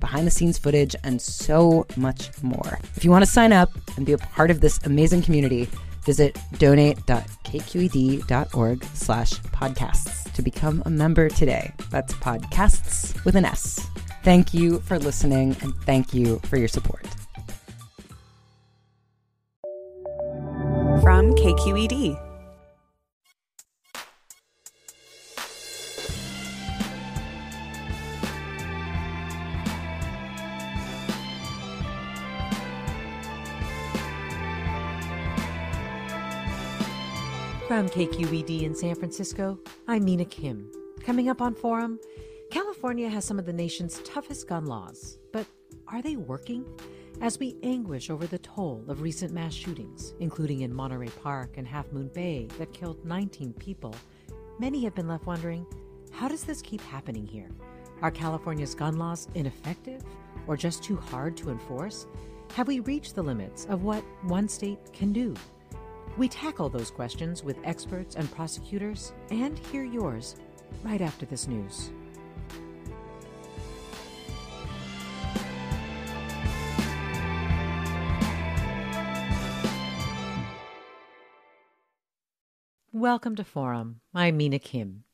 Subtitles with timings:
[0.00, 2.78] behind the scenes footage, and so much more.
[2.96, 5.68] If you want to sign up and be a part of this amazing community,
[6.04, 11.72] visit donate.kqed.org slash podcasts to become a member today.
[11.90, 13.86] That's podcasts with an S.
[14.22, 17.06] Thank you for listening and thank you for your support.
[21.02, 22.29] From KQED.
[37.70, 40.72] From KQED in San Francisco, I'm Mina Kim.
[41.04, 42.00] Coming up on Forum,
[42.50, 45.46] California has some of the nation's toughest gun laws, but
[45.86, 46.64] are they working?
[47.20, 51.64] As we anguish over the toll of recent mass shootings, including in Monterey Park and
[51.64, 53.94] Half Moon Bay that killed 19 people,
[54.58, 55.64] many have been left wondering
[56.10, 57.50] how does this keep happening here?
[58.02, 60.02] Are California's gun laws ineffective
[60.48, 62.08] or just too hard to enforce?
[62.54, 65.36] Have we reached the limits of what one state can do?
[66.20, 70.36] We tackle those questions with experts and prosecutors and hear yours
[70.82, 71.92] right after this news.
[82.92, 84.02] Welcome to Forum.
[84.14, 85.04] I'm Mina Kim.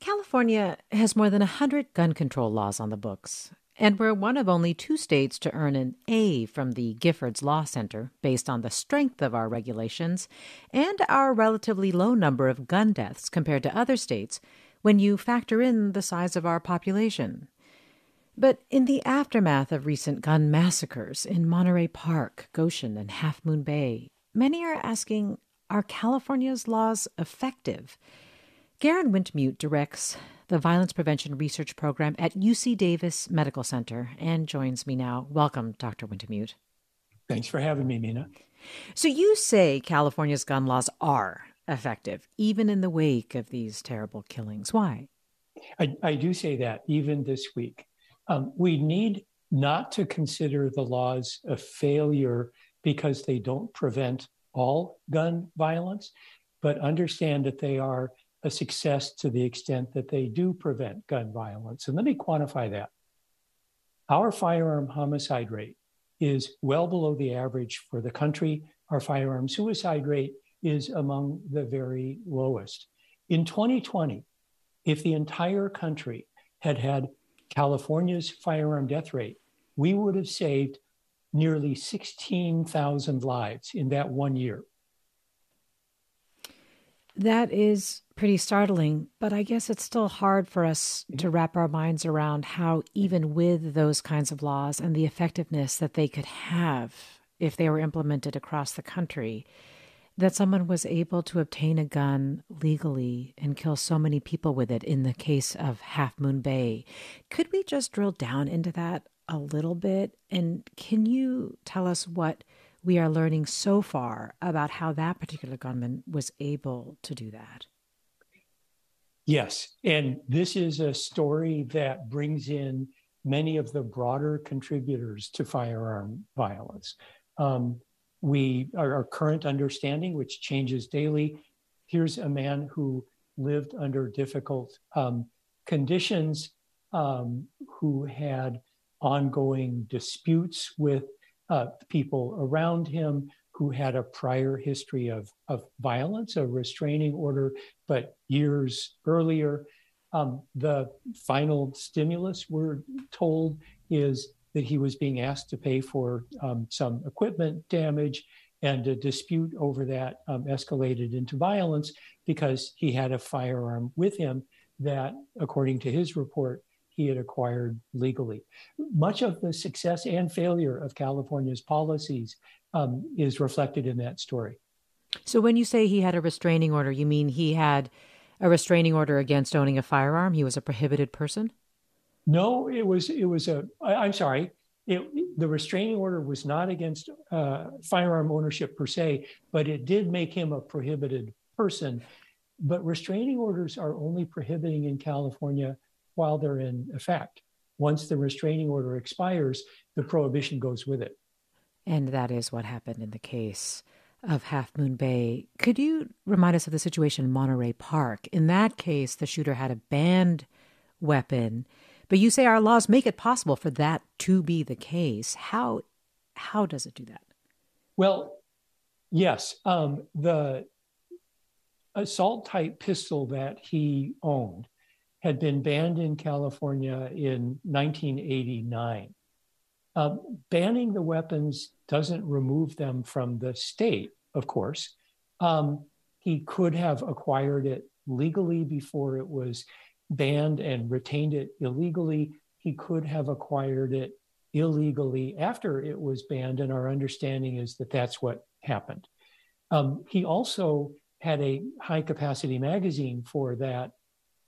[0.00, 4.48] California has more than 100 gun control laws on the books, and we're one of
[4.48, 8.70] only two states to earn an A from the Giffords Law Center based on the
[8.70, 10.28] strength of our regulations
[10.72, 14.40] and our relatively low number of gun deaths compared to other states
[14.82, 17.48] when you factor in the size of our population.
[18.38, 23.62] But in the aftermath of recent gun massacres in Monterey Park, Goshen, and Half Moon
[23.62, 25.38] Bay, many are asking
[25.68, 27.98] are California's laws effective?
[28.78, 30.16] Garen Wintemute directs
[30.48, 35.26] the Violence Prevention Research Program at UC Davis Medical Center, and joins me now.
[35.30, 36.06] Welcome, Dr.
[36.06, 36.54] Wintemute.
[37.28, 38.28] Thanks for having me, Mina.
[38.94, 44.24] So, you say California's gun laws are effective, even in the wake of these terrible
[44.28, 44.72] killings.
[44.72, 45.08] Why?
[45.80, 47.86] I, I do say that even this week.
[48.28, 52.50] Um, we need not to consider the laws a failure
[52.82, 56.12] because they don't prevent all gun violence,
[56.62, 58.12] but understand that they are
[58.46, 61.88] a success to the extent that they do prevent gun violence.
[61.88, 62.90] And let me quantify that.
[64.08, 65.76] Our firearm homicide rate
[66.20, 68.62] is well below the average for the country.
[68.88, 72.86] Our firearm suicide rate is among the very lowest.
[73.28, 74.24] In 2020,
[74.84, 76.26] if the entire country
[76.60, 77.08] had had
[77.50, 79.38] California's firearm death rate,
[79.74, 80.78] we would have saved
[81.32, 84.62] nearly 16,000 lives in that one year.
[87.16, 91.18] That is pretty startling, but I guess it's still hard for us mm-hmm.
[91.18, 95.76] to wrap our minds around how, even with those kinds of laws and the effectiveness
[95.76, 96.94] that they could have
[97.38, 99.46] if they were implemented across the country,
[100.18, 104.70] that someone was able to obtain a gun legally and kill so many people with
[104.70, 106.84] it in the case of Half Moon Bay.
[107.30, 110.16] Could we just drill down into that a little bit?
[110.30, 112.44] And can you tell us what
[112.86, 117.66] we are learning so far about how that particular gunman was able to do that?
[119.26, 119.68] Yes.
[119.82, 122.86] And this is a story that brings in
[123.24, 126.94] many of the broader contributors to firearm violence.
[127.38, 127.80] Um,
[128.22, 131.38] we our, current understanding, which changes daily.
[131.86, 133.04] Here's a man who
[133.36, 135.26] lived under difficult um,
[135.66, 136.50] conditions,
[136.92, 138.60] um, who had
[139.00, 141.04] ongoing disputes with
[141.48, 147.52] uh, people around him, who had a prior history of, of violence, a restraining order,
[147.88, 149.64] but years earlier.
[150.12, 150.90] Um, the
[151.26, 153.58] final stimulus, we're told,
[153.88, 158.24] is that he was being asked to pay for um, some equipment damage,
[158.62, 161.92] and a dispute over that um, escalated into violence
[162.26, 164.42] because he had a firearm with him
[164.80, 166.62] that, according to his report,
[166.96, 168.42] he had acquired legally.
[168.78, 172.36] Much of the success and failure of California's policies
[172.74, 174.58] um, is reflected in that story.
[175.24, 177.90] So, when you say he had a restraining order, you mean he had
[178.40, 180.34] a restraining order against owning a firearm?
[180.34, 181.52] He was a prohibited person?
[182.26, 183.64] No, it was it was a.
[183.80, 184.50] I, I'm sorry.
[184.86, 185.02] It,
[185.38, 190.32] the restraining order was not against uh, firearm ownership per se, but it did make
[190.32, 192.02] him a prohibited person.
[192.60, 195.76] But restraining orders are only prohibiting in California
[196.16, 197.42] while they're in effect.
[197.78, 199.62] Once the restraining order expires,
[199.94, 201.16] the prohibition goes with it.
[201.86, 203.82] And that is what happened in the case
[204.28, 205.46] of Half Moon Bay.
[205.58, 208.26] Could you remind us of the situation in Monterey Park?
[208.32, 210.46] In that case, the shooter had a banned
[211.00, 211.66] weapon,
[212.08, 215.34] but you say our laws make it possible for that to be the case.
[215.34, 215.82] How
[216.34, 217.22] how does it do that?
[217.96, 218.36] Well,
[219.10, 220.66] yes, um, the
[221.94, 224.68] assault type pistol that he owned
[225.26, 229.12] had been banned in California in 1989.
[229.96, 230.16] Uh,
[230.52, 234.94] banning the weapons doesn't remove them from the state, of course.
[235.40, 235.86] Um,
[236.20, 239.64] he could have acquired it legally before it was
[240.10, 242.36] banned and retained it illegally.
[242.58, 244.12] He could have acquired it
[244.54, 246.60] illegally after it was banned.
[246.60, 249.08] And our understanding is that that's what happened.
[249.72, 253.90] Um, he also had a high capacity magazine for that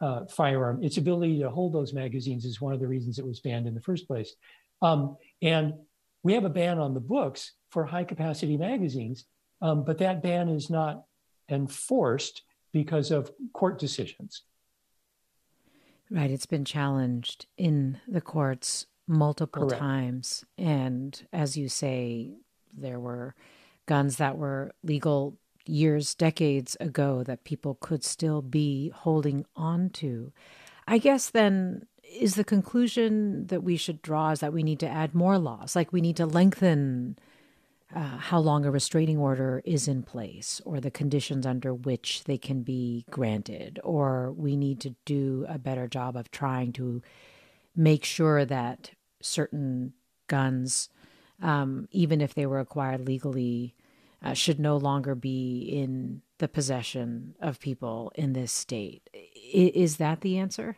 [0.01, 0.83] uh, firearm.
[0.83, 3.75] Its ability to hold those magazines is one of the reasons it was banned in
[3.75, 4.35] the first place.
[4.83, 5.75] Um, and
[6.23, 9.25] we have a ban on the books for high capacity magazines,
[9.61, 11.05] um, but that ban is not
[11.49, 12.43] enforced
[12.73, 14.43] because of court decisions.
[16.11, 16.31] Right.
[16.31, 19.81] It's been challenged in the courts multiple Correct.
[19.81, 20.45] times.
[20.57, 22.33] And as you say,
[22.77, 23.35] there were
[23.87, 25.37] guns that were legal
[25.69, 30.33] years, decades ago that people could still be holding on to.
[30.87, 34.89] I guess then is the conclusion that we should draw is that we need to
[34.89, 37.19] add more laws, like we need to lengthen
[37.95, 42.37] uh, how long a restraining order is in place or the conditions under which they
[42.39, 47.03] can be granted, or we need to do a better job of trying to
[47.75, 48.91] make sure that
[49.23, 49.93] certain
[50.27, 50.89] guns,
[51.43, 53.75] um, even if they were acquired legally,
[54.23, 59.09] uh, should no longer be in the possession of people in this state.
[59.15, 60.77] I- is that the answer?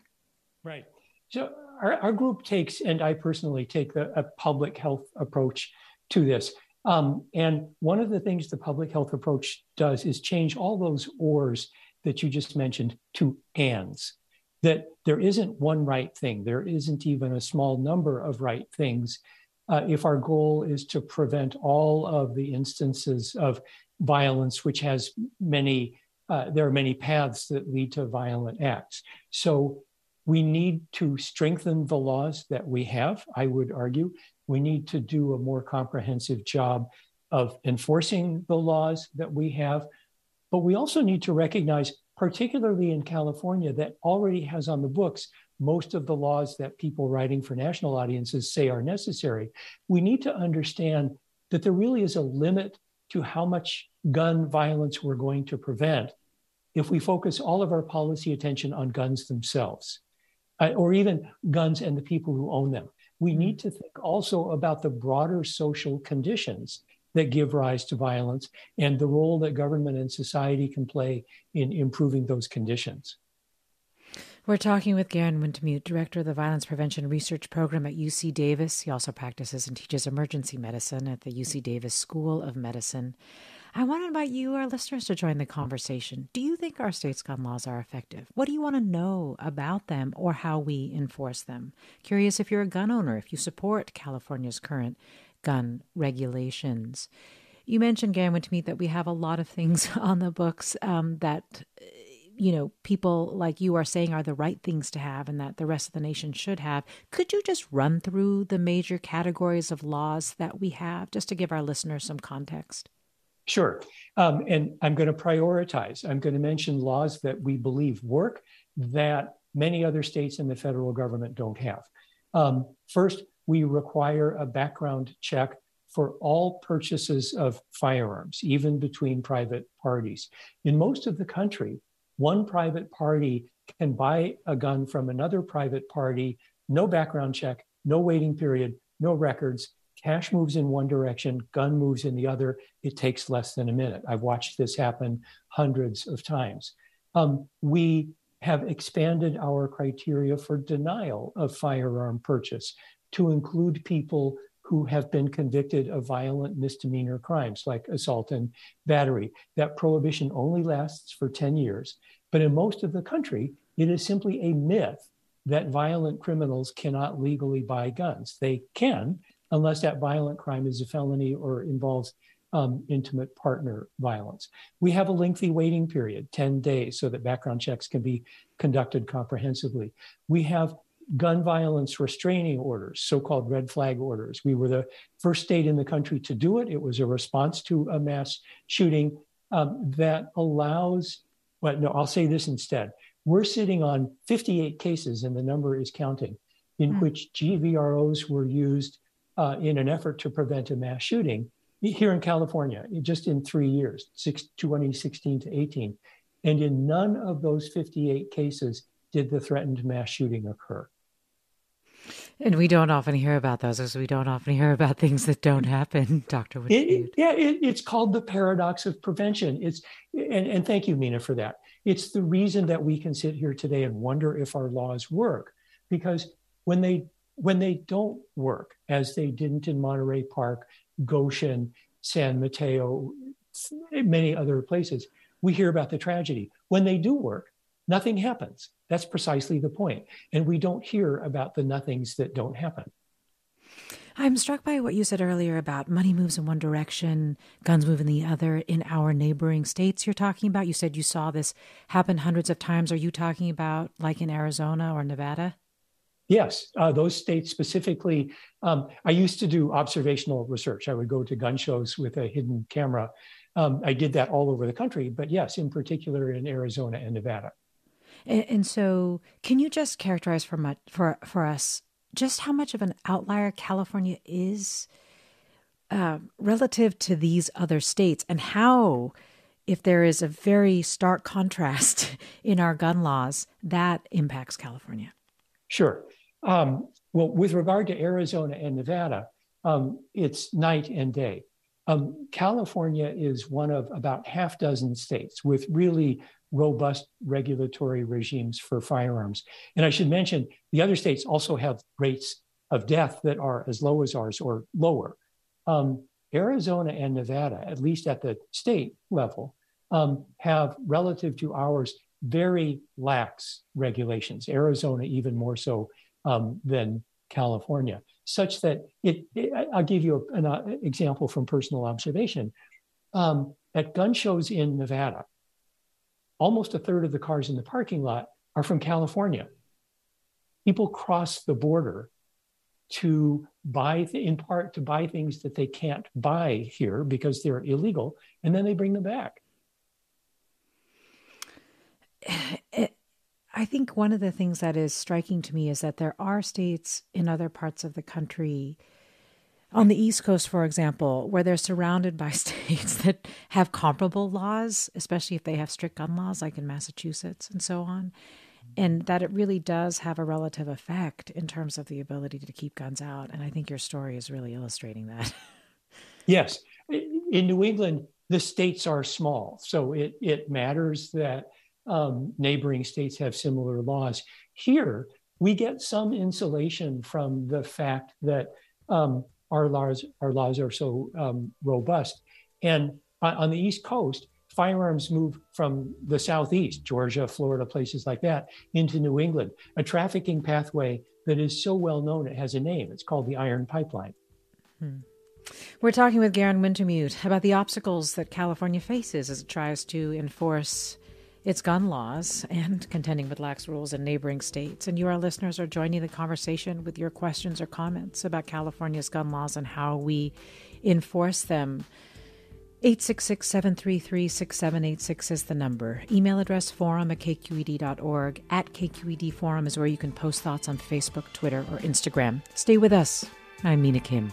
[0.65, 0.85] Right.
[1.31, 1.51] So
[1.83, 5.73] our, our group takes, and I personally take the, a public health approach
[6.11, 6.53] to this.
[6.85, 11.09] Um, and one of the things the public health approach does is change all those
[11.19, 11.71] ors
[12.05, 14.15] that you just mentioned to ands.
[14.63, 19.21] That there isn't one right thing, there isn't even a small number of right things.
[19.71, 23.63] Uh, if our goal is to prevent all of the instances of
[24.01, 29.05] violence, which has many, uh, there are many paths that lead to violent acts.
[29.31, 29.85] So
[30.27, 34.13] we need to strengthen the laws that we have, I would argue.
[34.49, 36.89] We need to do a more comprehensive job
[37.31, 39.87] of enforcing the laws that we have.
[40.51, 45.29] But we also need to recognize, particularly in California, that already has on the books
[45.61, 49.51] most of the laws that people writing for national audiences say are necessary.
[49.89, 51.17] We need to understand
[51.51, 52.79] that there really is a limit
[53.11, 56.13] to how much gun violence we're going to prevent
[56.75, 60.01] if we focus all of our policy attention on guns themselves
[60.61, 62.89] uh, or even guns and the people who own them.
[63.19, 66.83] We need to think also about the broader social conditions
[67.15, 71.73] that give rise to violence and the role that government and society can play in
[71.73, 73.17] improving those conditions.
[74.51, 78.81] We're talking with Garen Wintemute, director of the Violence Prevention Research Program at UC Davis.
[78.81, 83.15] He also practices and teaches emergency medicine at the UC Davis School of Medicine.
[83.77, 86.31] I want to invite you, our listeners, to join the conversation.
[86.33, 88.27] Do you think our state's gun laws are effective?
[88.35, 91.73] What do you want to know about them or how we enforce them?
[92.03, 94.99] Curious if you're a gun owner, if you support California's current
[95.43, 97.09] gun regulations.
[97.67, 101.19] You mentioned, Garen Wintemute, that we have a lot of things on the books um,
[101.19, 101.63] that
[102.41, 105.59] you know, people like you are saying are the right things to have and that
[105.59, 106.85] the rest of the nation should have.
[107.13, 111.35] Could you just run through the major categories of laws that we have just to
[111.35, 112.89] give our listeners some context?
[113.47, 113.83] Sure.
[114.17, 116.09] Um, and I'm going to prioritize.
[116.09, 118.41] I'm going to mention laws that we believe work
[118.77, 121.83] that many other states and the federal government don't have.
[122.33, 125.57] Um, first, we require a background check
[125.89, 130.31] for all purchases of firearms, even between private parties.
[130.65, 131.81] In most of the country,
[132.21, 137.99] one private party can buy a gun from another private party, no background check, no
[137.99, 139.71] waiting period, no records.
[140.05, 142.59] Cash moves in one direction, gun moves in the other.
[142.83, 144.03] It takes less than a minute.
[144.07, 146.75] I've watched this happen hundreds of times.
[147.15, 148.11] Um, we
[148.43, 152.75] have expanded our criteria for denial of firearm purchase
[153.13, 154.37] to include people
[154.71, 158.53] who have been convicted of violent misdemeanor crimes like assault and
[158.87, 159.33] battery.
[159.57, 161.97] That prohibition only lasts for 10 years.
[162.31, 165.09] But in most of the country, it is simply a myth
[165.47, 168.39] that violent criminals cannot legally buy guns.
[168.41, 169.19] They can,
[169.51, 172.15] unless that violent crime is a felony or involves
[172.53, 174.51] um, intimate partner violence.
[174.79, 178.23] We have a lengthy waiting period, 10 days, so that background checks can be
[178.57, 179.93] conducted comprehensively.
[180.29, 180.77] We have
[181.17, 184.41] gun violence restraining orders, so called red flag orders.
[184.45, 184.87] We were the
[185.19, 186.69] first state in the country to do it.
[186.69, 189.19] It was a response to a mass shooting
[189.51, 191.21] um, that allows,
[191.61, 192.93] well, no, I'll say this instead.
[193.25, 196.37] We're sitting on 58 cases, and the number is counting,
[196.79, 197.01] in mm.
[197.01, 198.99] which GVROs were used
[199.37, 201.51] uh, in an effort to prevent a mass shooting
[201.81, 205.97] here in California, just in three years, six, 2016 to 18.
[206.45, 210.89] And in none of those 58 cases did the threatened mass shooting occur.
[212.43, 215.43] And we don't often hear about those, as we don't often hear about things that
[215.43, 216.63] don't happen, Doctor.
[216.69, 219.59] It, yeah, it, it's called the paradox of prevention.
[219.63, 219.83] It's
[220.15, 221.57] and, and thank you, Mina, for that.
[221.85, 225.53] It's the reason that we can sit here today and wonder if our laws work,
[225.91, 226.29] because
[226.65, 227.07] when they
[227.37, 230.69] when they don't work, as they didn't in Monterey Park,
[231.05, 233.13] Goshen, San Mateo,
[233.93, 235.07] many other places,
[235.43, 236.51] we hear about the tragedy.
[236.69, 237.51] When they do work,
[237.91, 238.71] nothing happens.
[238.89, 240.05] That's precisely the point.
[240.33, 242.91] And we don't hear about the nothings that don't happen.
[244.17, 248.01] I'm struck by what you said earlier about money moves in one direction, guns move
[248.01, 250.67] in the other in our neighboring states you're talking about.
[250.67, 251.55] You said you saw this
[251.89, 252.93] happen hundreds of times.
[252.93, 255.57] Are you talking about like in Arizona or Nevada?
[256.29, 258.33] Yes, uh, those states specifically.
[258.63, 260.89] Um, I used to do observational research.
[260.89, 263.11] I would go to gun shows with a hidden camera.
[263.57, 267.15] Um, I did that all over the country, but yes, in particular in Arizona and
[267.15, 267.51] Nevada.
[268.27, 271.83] And, and so, can you just characterize for much, for for us
[272.15, 274.89] just how much of an outlier California is
[275.91, 279.13] uh, relative to these other states, and how,
[279.67, 285.13] if there is a very stark contrast in our gun laws, that impacts California?
[285.69, 286.05] Sure.
[286.43, 289.29] Um, well, with regard to Arizona and Nevada,
[289.65, 291.45] um, it's night and day.
[291.87, 296.23] Um, California is one of about half dozen states with really
[296.53, 299.45] robust regulatory regimes for firearms.
[299.77, 303.83] And I should mention the other states also have rates of death that are as
[303.83, 305.17] low as ours or lower.
[305.67, 306.05] Um,
[306.35, 309.55] Arizona and Nevada, at least at the state level,
[309.91, 314.49] um, have relative to ours very lax regulations.
[314.49, 315.89] Arizona, even more so
[316.25, 321.85] um, than California, such that it, it I'll give you an uh, example from personal
[321.85, 322.53] observation.
[323.13, 325.25] Um, at gun shows in Nevada,
[326.41, 329.47] almost a third of the cars in the parking lot are from California.
[330.65, 332.11] People cross the border
[332.89, 337.63] to buy, th- in part, to buy things that they can't buy here because they're
[337.63, 339.41] illegal, and then they bring them back.
[342.73, 342.97] It,
[343.55, 346.43] I think one of the things that is striking to me is that there are
[346.43, 348.77] states in other parts of the country
[349.73, 354.91] on the East Coast, for example, where they're surrounded by states that have comparable laws,
[354.95, 358.13] especially if they have strict gun laws, like in Massachusetts and so on,
[358.77, 362.53] and that it really does have a relative effect in terms of the ability to
[362.53, 363.31] keep guns out.
[363.33, 365.33] And I think your story is really illustrating that.
[366.27, 366.59] yes.
[366.89, 371.47] In New England, the states are small, so it, it matters that
[371.87, 374.23] um, neighboring states have similar laws.
[374.53, 375.09] Here,
[375.39, 378.49] we get some insulation from the fact that
[378.89, 382.23] um, our laws our laws are so um, robust.
[382.63, 388.49] And on the East Coast, firearms move from the southeast, Georgia, Florida, places like that,
[388.75, 392.91] into New England, a trafficking pathway that is so well known it has a name.
[392.93, 394.15] It's called the Iron Pipeline.
[394.79, 394.97] Hmm.
[395.81, 400.13] We're talking with Garen Wintemute about the obstacles that California faces as it tries to
[400.13, 400.99] enforce
[401.45, 404.87] its gun laws and contending with lax rules in neighboring states.
[404.87, 409.09] And you, our listeners, are joining the conversation with your questions or comments about California's
[409.09, 410.33] gun laws and how we
[410.85, 411.85] enforce them.
[412.83, 416.03] 866 733 6786 is the number.
[416.11, 418.43] Email address forum at kqed.org.
[418.49, 422.41] At KQED Forum is where you can post thoughts on Facebook, Twitter, or Instagram.
[422.55, 423.27] Stay with us.
[423.65, 424.33] I'm Mina Kim.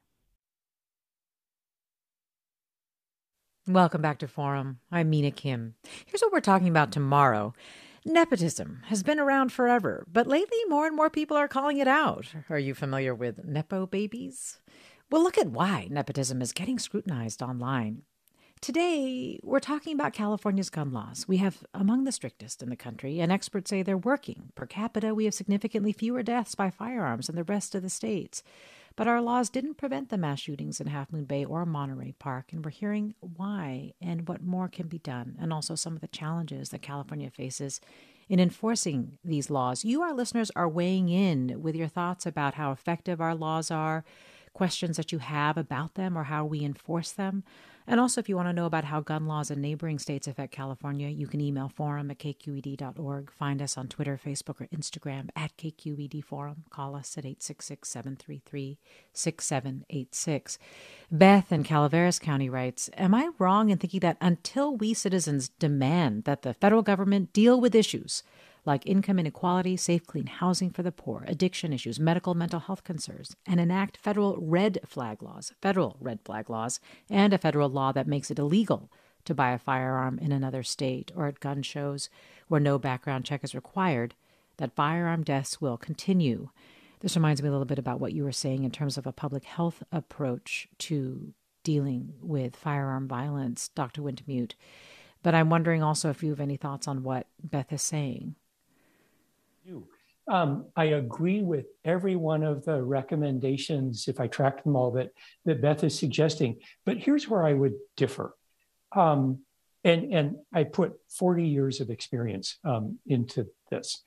[3.73, 4.79] Welcome back to Forum.
[4.91, 5.75] I'm Mina Kim.
[6.05, 7.53] Here's what we're talking about tomorrow.
[8.03, 12.27] Nepotism has been around forever, but lately more and more people are calling it out.
[12.49, 14.59] Are you familiar with Nepo babies?
[15.09, 18.01] We'll look at why nepotism is getting scrutinized online.
[18.59, 21.25] Today, we're talking about California's gun laws.
[21.29, 24.51] We have among the strictest in the country, and experts say they're working.
[24.53, 28.43] Per capita, we have significantly fewer deaths by firearms than the rest of the states.
[28.95, 32.51] But our laws didn't prevent the mass shootings in Half Moon Bay or Monterey Park,
[32.51, 36.07] and we're hearing why and what more can be done, and also some of the
[36.07, 37.79] challenges that California faces
[38.27, 39.83] in enforcing these laws.
[39.83, 44.03] You, our listeners, are weighing in with your thoughts about how effective our laws are,
[44.53, 47.43] questions that you have about them, or how we enforce them.
[47.87, 50.53] And also, if you want to know about how gun laws in neighboring states affect
[50.53, 53.31] California, you can email forum at kqed.org.
[53.31, 56.63] Find us on Twitter, Facebook, or Instagram at KQED Forum.
[56.69, 58.77] Call us at 866 733
[59.13, 60.59] 6786.
[61.11, 66.23] Beth in Calaveras County writes Am I wrong in thinking that until we citizens demand
[66.25, 68.23] that the federal government deal with issues
[68.65, 73.35] like income inequality, safe, clean housing for the poor, addiction issues, medical, mental health concerns,
[73.47, 78.07] and enact federal red flag laws, federal red flag laws, and a federal law that
[78.07, 78.91] makes it illegal
[79.25, 82.09] to buy a firearm in another state or at gun shows
[82.47, 84.13] where no background check is required,
[84.57, 86.49] that firearm deaths will continue.
[86.99, 89.11] This reminds me a little bit about what you were saying in terms of a
[89.11, 94.01] public health approach to dealing with firearm violence, Dr.
[94.01, 94.53] Wintemute.
[95.23, 98.35] But I'm wondering also if you have any thoughts on what Beth is saying.
[100.27, 105.11] Um, I agree with every one of the recommendations, if I track them all, that,
[105.45, 106.57] that Beth is suggesting.
[106.85, 108.35] But here's where I would differ.
[108.95, 109.39] Um,
[109.83, 114.03] and, and I put 40 years of experience um, into this.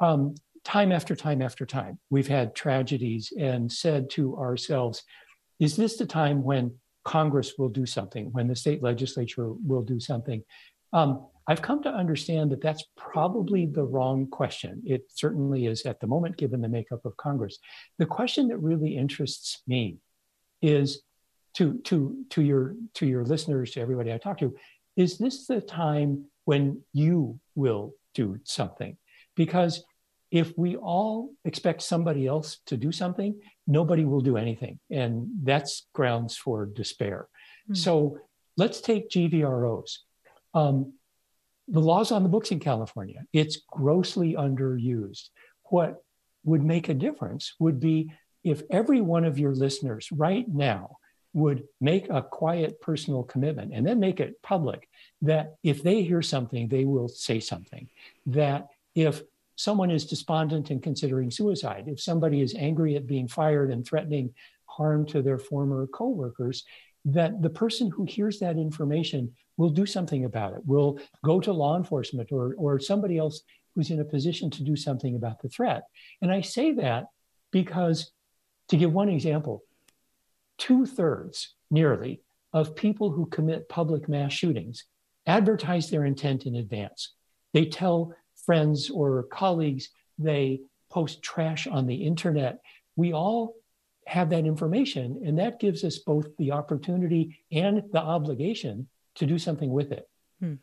[0.00, 5.02] Um, time after time after time, we've had tragedies and said to ourselves,
[5.60, 10.00] is this the time when Congress will do something, when the state legislature will do
[10.00, 10.42] something?
[10.92, 14.82] Um, I've come to understand that that's probably the wrong question.
[14.84, 17.58] It certainly is at the moment, given the makeup of Congress.
[17.98, 19.96] The question that really interests me
[20.60, 21.02] is
[21.54, 24.54] to, to, to, your, to your listeners, to everybody I talk to,
[24.96, 28.98] is this the time when you will do something?
[29.34, 29.84] Because
[30.30, 34.78] if we all expect somebody else to do something, nobody will do anything.
[34.90, 37.28] And that's grounds for despair.
[37.64, 37.74] Mm-hmm.
[37.74, 38.18] So
[38.58, 39.98] let's take GVROs.
[40.54, 40.94] Um,
[41.68, 45.28] the laws on the books in California, it's grossly underused.
[45.64, 46.02] What
[46.44, 50.96] would make a difference would be if every one of your listeners right now
[51.34, 54.88] would make a quiet personal commitment and then make it public
[55.22, 57.88] that if they hear something, they will say something.
[58.26, 59.22] That if
[59.56, 64.32] someone is despondent and considering suicide, if somebody is angry at being fired and threatening
[64.66, 66.64] harm to their former coworkers,
[67.04, 70.60] that the person who hears that information will do something about it.
[70.66, 73.42] Will go to law enforcement or, or somebody else
[73.74, 75.84] who's in a position to do something about the threat.
[76.22, 77.06] And I say that
[77.50, 78.10] because,
[78.68, 79.62] to give one example,
[80.58, 82.20] two thirds nearly
[82.52, 84.84] of people who commit public mass shootings
[85.26, 87.14] advertise their intent in advance.
[87.52, 92.60] They tell friends or colleagues, they post trash on the internet.
[92.96, 93.54] We all
[94.08, 99.38] have that information, and that gives us both the opportunity and the obligation to do
[99.38, 100.08] something with it.
[100.40, 100.54] Hmm.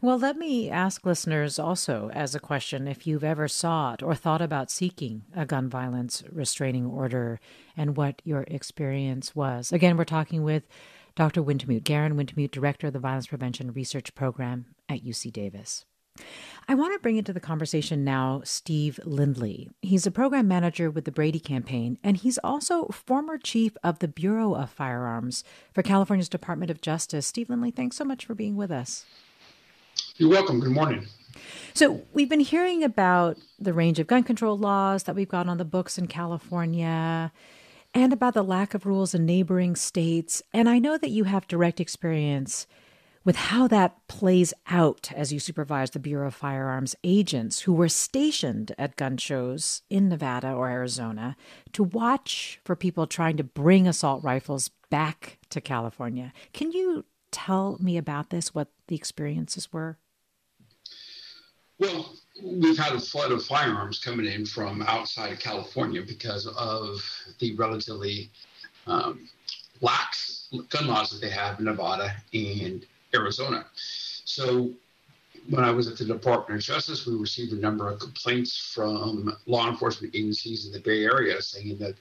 [0.00, 4.40] Well, let me ask listeners also as a question if you've ever sought or thought
[4.40, 7.40] about seeking a gun violence restraining order
[7.76, 9.72] and what your experience was.
[9.72, 10.68] Again, we're talking with
[11.16, 11.42] Dr.
[11.42, 15.84] Wintemute, Garen Wintemute, Director of the Violence Prevention Research Program at UC Davis.
[16.66, 19.70] I want to bring into the conversation now Steve Lindley.
[19.82, 24.08] He's a program manager with the Brady campaign, and he's also former chief of the
[24.08, 27.26] Bureau of Firearms for California's Department of Justice.
[27.26, 29.04] Steve Lindley, thanks so much for being with us.
[30.16, 30.60] You're welcome.
[30.60, 31.06] Good morning.
[31.74, 35.58] So, we've been hearing about the range of gun control laws that we've got on
[35.58, 37.32] the books in California
[37.92, 40.42] and about the lack of rules in neighboring states.
[40.52, 42.66] And I know that you have direct experience
[43.24, 47.88] with how that plays out as you supervise the Bureau of Firearms agents who were
[47.88, 51.36] stationed at gun shows in Nevada or Arizona
[51.72, 56.32] to watch for people trying to bring assault rifles back to California.
[56.52, 59.98] Can you tell me about this, what the experiences were?
[61.78, 67.02] Well, we've had a flood of firearms coming in from outside of California because of
[67.40, 68.30] the relatively
[68.86, 69.28] um,
[69.80, 73.66] lax gun laws that they have in Nevada and Arizona.
[74.24, 74.72] So
[75.48, 79.36] when I was at the Department of Justice, we received a number of complaints from
[79.46, 81.94] law enforcement agencies in the Bay Area saying that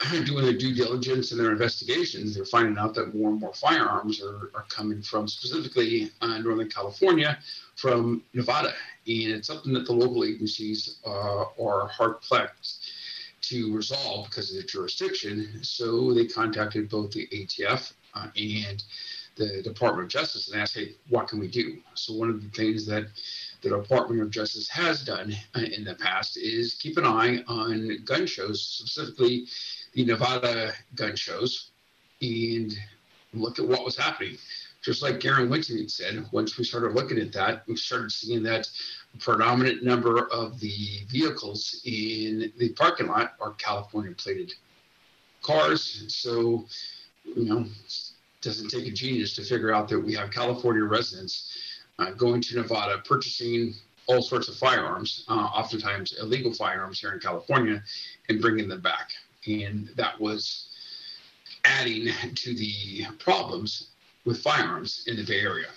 [0.26, 4.22] doing their due diligence and their investigations, they're finding out that more and more firearms
[4.22, 7.38] are, are coming from specifically uh, Northern California
[7.76, 8.72] from Nevada.
[9.06, 12.92] And it's something that the local agencies uh, are hard pressed
[13.40, 15.60] to resolve because of their jurisdiction.
[15.62, 18.84] So they contacted both the ATF uh, and
[19.38, 21.78] the Department of Justice and asked, hey, what can we do?
[21.94, 23.06] So one of the things that
[23.62, 27.98] the Department of Justice has done uh, in the past is keep an eye on
[28.04, 29.46] gun shows, specifically
[29.94, 31.70] the Nevada gun shows,
[32.20, 32.72] and
[33.32, 34.36] look at what was happening.
[34.82, 38.68] Just like Garen Wintemute said, once we started looking at that, we started seeing that
[39.14, 44.54] a predominant number of the vehicles in the parking lot are California plated
[45.42, 46.04] cars.
[46.08, 46.64] So,
[47.24, 47.66] you know,
[48.48, 51.52] doesn't take a genius to figure out that we have California residents
[51.98, 53.74] uh, going to Nevada, purchasing
[54.06, 57.82] all sorts of firearms, uh, oftentimes illegal firearms here in California,
[58.30, 59.10] and bringing them back.
[59.46, 60.68] And that was
[61.66, 63.88] adding to the problems
[64.24, 65.68] with firearms in the Bay Area.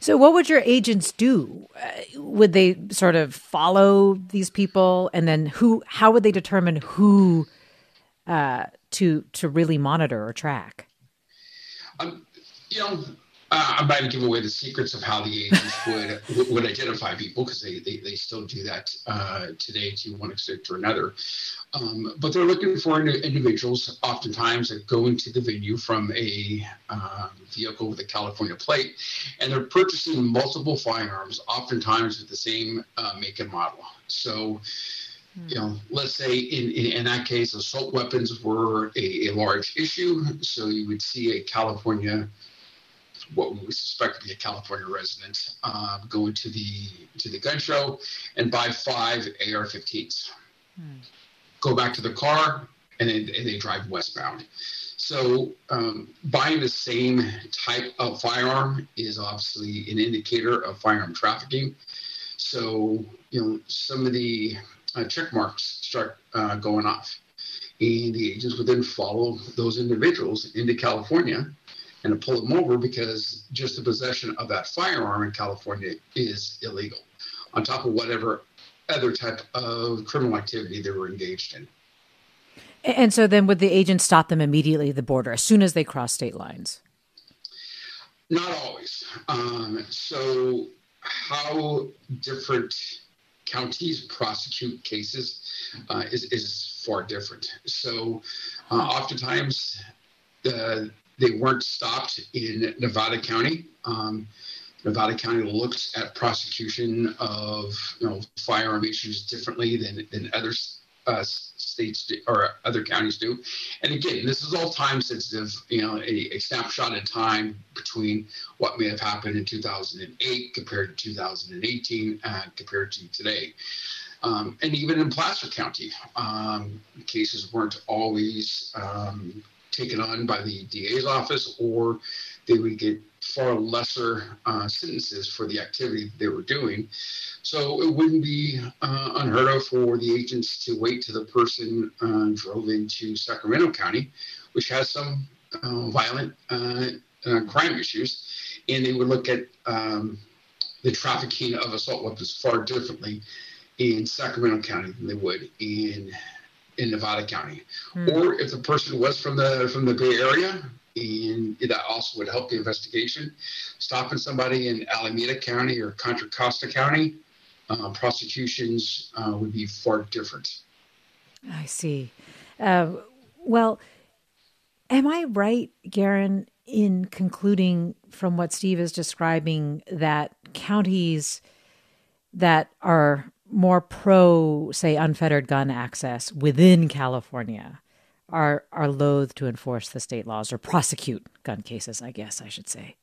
[0.00, 1.66] So, what would your agents do?
[1.76, 5.82] Uh, would they sort of follow these people, and then who?
[5.86, 7.46] How would they determine who
[8.26, 10.88] uh, to to really monitor or track?
[12.00, 12.26] Um,
[12.70, 13.04] you know,
[13.50, 15.86] uh, I'm not going to give away the secrets of how the agents
[16.36, 20.32] would would identify people because they, they, they still do that uh, today to one
[20.32, 21.14] extent or another.
[21.72, 27.28] Um, but they're looking for individuals, oftentimes that go into the venue from a uh,
[27.52, 28.96] vehicle with a California plate,
[29.40, 33.84] and they're purchasing multiple firearms, oftentimes with the same uh, make and model.
[34.08, 34.60] So
[35.48, 39.76] you know, let's say in, in, in, that case, assault weapons were a, a, large
[39.76, 40.22] issue.
[40.40, 42.28] So you would see a California,
[43.34, 46.86] what we suspect to be a California resident, uh, go into the
[47.18, 47.98] to the gun show
[48.36, 50.30] and buy five AR-15s.
[50.76, 50.98] Hmm.
[51.60, 52.68] Go back to the car
[53.00, 54.46] and then and they drive westbound.
[54.96, 61.74] So um, buying the same type of firearm is obviously an indicator of firearm trafficking.
[62.36, 64.56] So you know some of the
[64.94, 67.18] uh, check marks start uh, going off.
[67.80, 71.46] And the agents would then follow those individuals into California
[72.04, 76.98] and pull them over because just the possession of that firearm in California is illegal,
[77.54, 78.42] on top of whatever
[78.88, 81.66] other type of criminal activity they were engaged in.
[82.84, 85.72] And so then would the agents stop them immediately at the border as soon as
[85.72, 86.82] they cross state lines?
[88.28, 89.04] Not always.
[89.28, 90.66] Um, so,
[91.00, 91.88] how
[92.20, 92.74] different
[93.46, 95.40] counties prosecute cases
[95.88, 97.46] uh, is, is far different.
[97.66, 98.22] So
[98.70, 99.82] uh, oftentimes
[100.46, 100.84] uh,
[101.18, 103.66] they weren't stopped in Nevada County.
[103.84, 104.26] Um,
[104.84, 110.52] Nevada County looks at prosecution of you know firearm issues differently than, than other
[111.06, 113.38] uh, states do, or other counties do.
[113.82, 118.26] And again, this is all time sensitive, you know, a, a, snapshot in time between
[118.58, 123.54] what may have happened in 2008 compared to 2018 and compared to today.
[124.22, 130.64] Um, and even in Placer County, um, cases weren't always um, taken on by the
[130.64, 131.98] DA's office or
[132.46, 136.88] they would get far lesser uh, sentences for the activity they were doing.
[137.42, 141.90] So it wouldn't be uh, unheard of for the agents to wait till the person
[142.00, 144.10] uh, drove into Sacramento County,
[144.52, 145.26] which has some
[145.62, 146.86] uh, violent uh,
[147.26, 150.18] uh, crime issues, and they would look at um,
[150.82, 153.22] the trafficking of assault weapons far differently
[153.78, 156.12] in Sacramento County than they would in
[156.76, 157.62] in Nevada County.
[157.92, 158.08] Hmm.
[158.10, 160.62] Or if the person was from the from the Bay Area,
[160.96, 163.34] and that also would help the investigation.
[163.78, 167.14] Stopping somebody in Alameda County or Contra Costa County,
[167.68, 170.60] uh, prosecutions uh, would be far different.
[171.50, 172.10] I see.
[172.60, 172.92] Uh,
[173.38, 173.80] well,
[174.90, 181.42] am I right, Garen, in concluding from what Steve is describing that counties
[182.32, 187.80] that are more pro, say, unfettered gun access within California
[188.28, 192.02] are are loath to enforce the state laws or prosecute gun cases.
[192.02, 192.96] I guess I should say.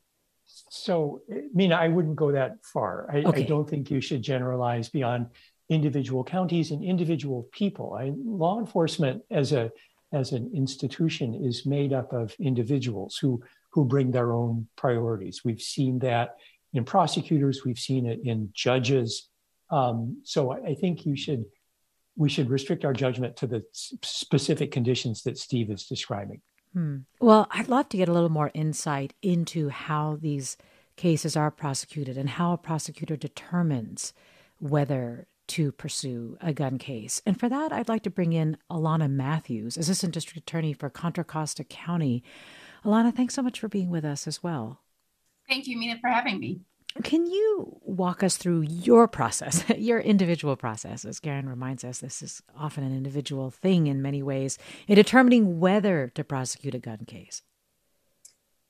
[0.70, 1.22] So,
[1.54, 3.10] Mina, I wouldn't go that far.
[3.12, 3.42] I, okay.
[3.42, 5.28] I don't think you should generalize beyond
[5.70, 7.94] individual counties and individual people.
[7.94, 9.72] I, law enforcement as a
[10.14, 15.44] as an institution is made up of individuals who who bring their own priorities.
[15.46, 16.36] We've seen that
[16.74, 17.64] in prosecutors.
[17.66, 19.30] We've seen it in judges.
[19.70, 21.46] Um, so I think you should
[22.15, 26.41] we should restrict our judgment to the specific conditions that Steve is describing.
[26.74, 26.97] Hmm.
[27.19, 30.58] Well, I'd love to get a little more insight into how these
[30.95, 34.13] cases are prosecuted and how a prosecutor determines
[34.60, 37.21] whether to pursue a gun case.
[37.26, 41.26] And for that, I'd like to bring in Alana Matthews, Assistant District Attorney for Contra
[41.26, 42.24] Costa County.
[42.86, 44.82] Alana, thanks so much for being with us as well.
[45.50, 46.62] Thank you, Mina, for having me.
[47.04, 51.06] Can you walk us through your process, your individual process?
[51.06, 55.60] As Garen reminds us, this is often an individual thing in many ways in determining
[55.60, 57.44] whether to prosecute a gun case.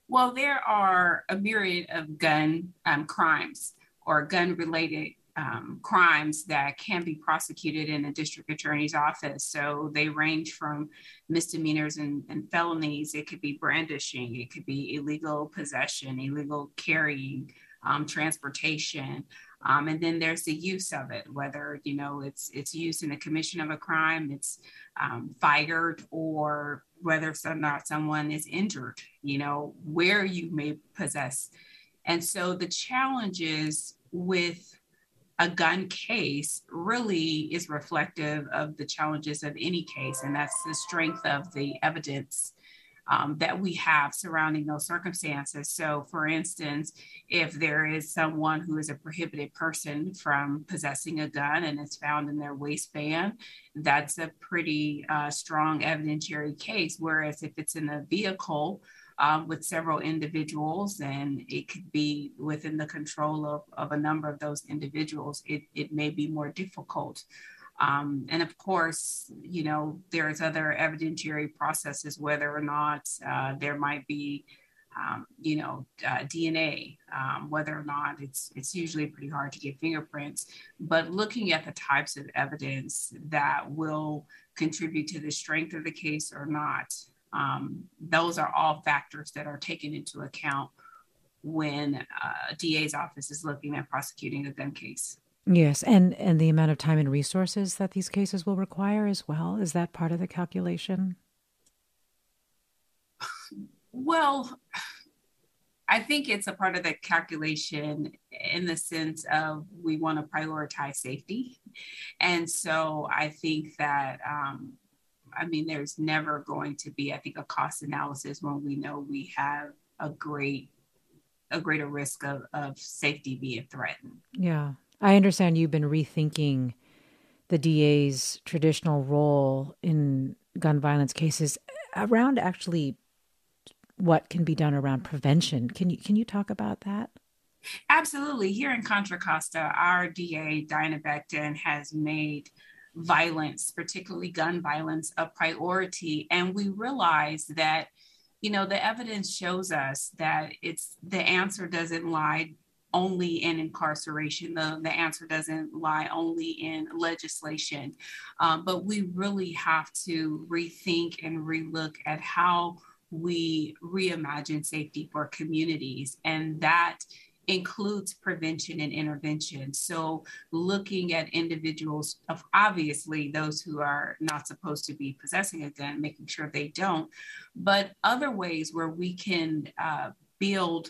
[0.07, 3.73] Well, there are a myriad of gun um, crimes
[4.05, 9.45] or gun related um, crimes that can be prosecuted in a district attorney's office.
[9.45, 10.89] So they range from
[11.29, 13.15] misdemeanors and, and, felonies.
[13.15, 19.23] It could be brandishing, it could be illegal possession, illegal carrying, um, transportation.
[19.63, 23.09] Um, and then there's the use of it, whether you know it's it's used in
[23.09, 24.59] the commission of a crime, it's
[24.99, 28.99] um, fired, or whether or not someone is injured.
[29.21, 31.51] You know where you may possess,
[32.05, 34.75] and so the challenges with
[35.37, 40.73] a gun case really is reflective of the challenges of any case, and that's the
[40.73, 42.53] strength of the evidence
[43.09, 45.69] um, that we have surrounding those circumstances.
[45.69, 46.93] So, for instance,
[47.29, 51.97] if there is someone who is a prohibited person from possessing a gun and it's
[51.97, 53.33] found in their waistband,
[53.75, 56.97] that's a pretty uh, strong evidentiary case.
[56.99, 58.81] Whereas if it's in a vehicle,
[59.21, 64.27] um, with several individuals, and it could be within the control of, of a number
[64.27, 67.23] of those individuals, it, it may be more difficult.
[67.81, 73.75] Um, and of course, you know, there's other evidentiary processes, whether or not uh, there
[73.75, 74.45] might be,
[74.95, 79.59] um, you know, uh, DNA, um, whether or not it's it's usually pretty hard to
[79.59, 80.45] get fingerprints.
[80.79, 85.91] But looking at the types of evidence that will contribute to the strength of the
[85.91, 86.93] case or not,
[87.33, 90.69] um, those are all factors that are taken into account
[91.41, 95.17] when uh, DA's office is looking at prosecuting a gun case.
[95.45, 99.27] Yes, and and the amount of time and resources that these cases will require as
[99.27, 101.15] well is that part of the calculation?
[103.91, 104.57] Well,
[105.87, 110.23] I think it's a part of the calculation in the sense of we want to
[110.23, 111.59] prioritize safety,
[112.19, 114.73] and so I think that um,
[115.35, 118.99] I mean there's never going to be I think a cost analysis when we know
[118.99, 120.69] we have a great
[121.51, 124.21] a greater risk of, of safety being threatened.
[124.33, 124.73] Yeah.
[125.01, 126.73] I understand you've been rethinking
[127.47, 131.57] the DA's traditional role in gun violence cases
[131.95, 132.95] around actually
[133.97, 135.69] what can be done around prevention.
[135.69, 137.09] Can you can you talk about that?
[137.89, 138.51] Absolutely.
[138.51, 142.49] Here in Contra Costa, our DA Diana Becton has made
[142.95, 147.87] violence, particularly gun violence, a priority, and we realize that
[148.41, 152.53] you know the evidence shows us that it's the answer doesn't lie
[152.93, 154.53] only in incarceration.
[154.53, 157.95] The, the answer doesn't lie only in legislation.
[158.39, 162.77] Um, but we really have to rethink and relook at how
[163.11, 166.17] we reimagine safety for communities.
[166.23, 166.99] And that
[167.47, 169.73] includes prevention and intervention.
[169.73, 175.69] So, looking at individuals, of obviously those who are not supposed to be possessing a
[175.71, 177.09] gun, making sure they don't,
[177.55, 180.89] but other ways where we can uh, build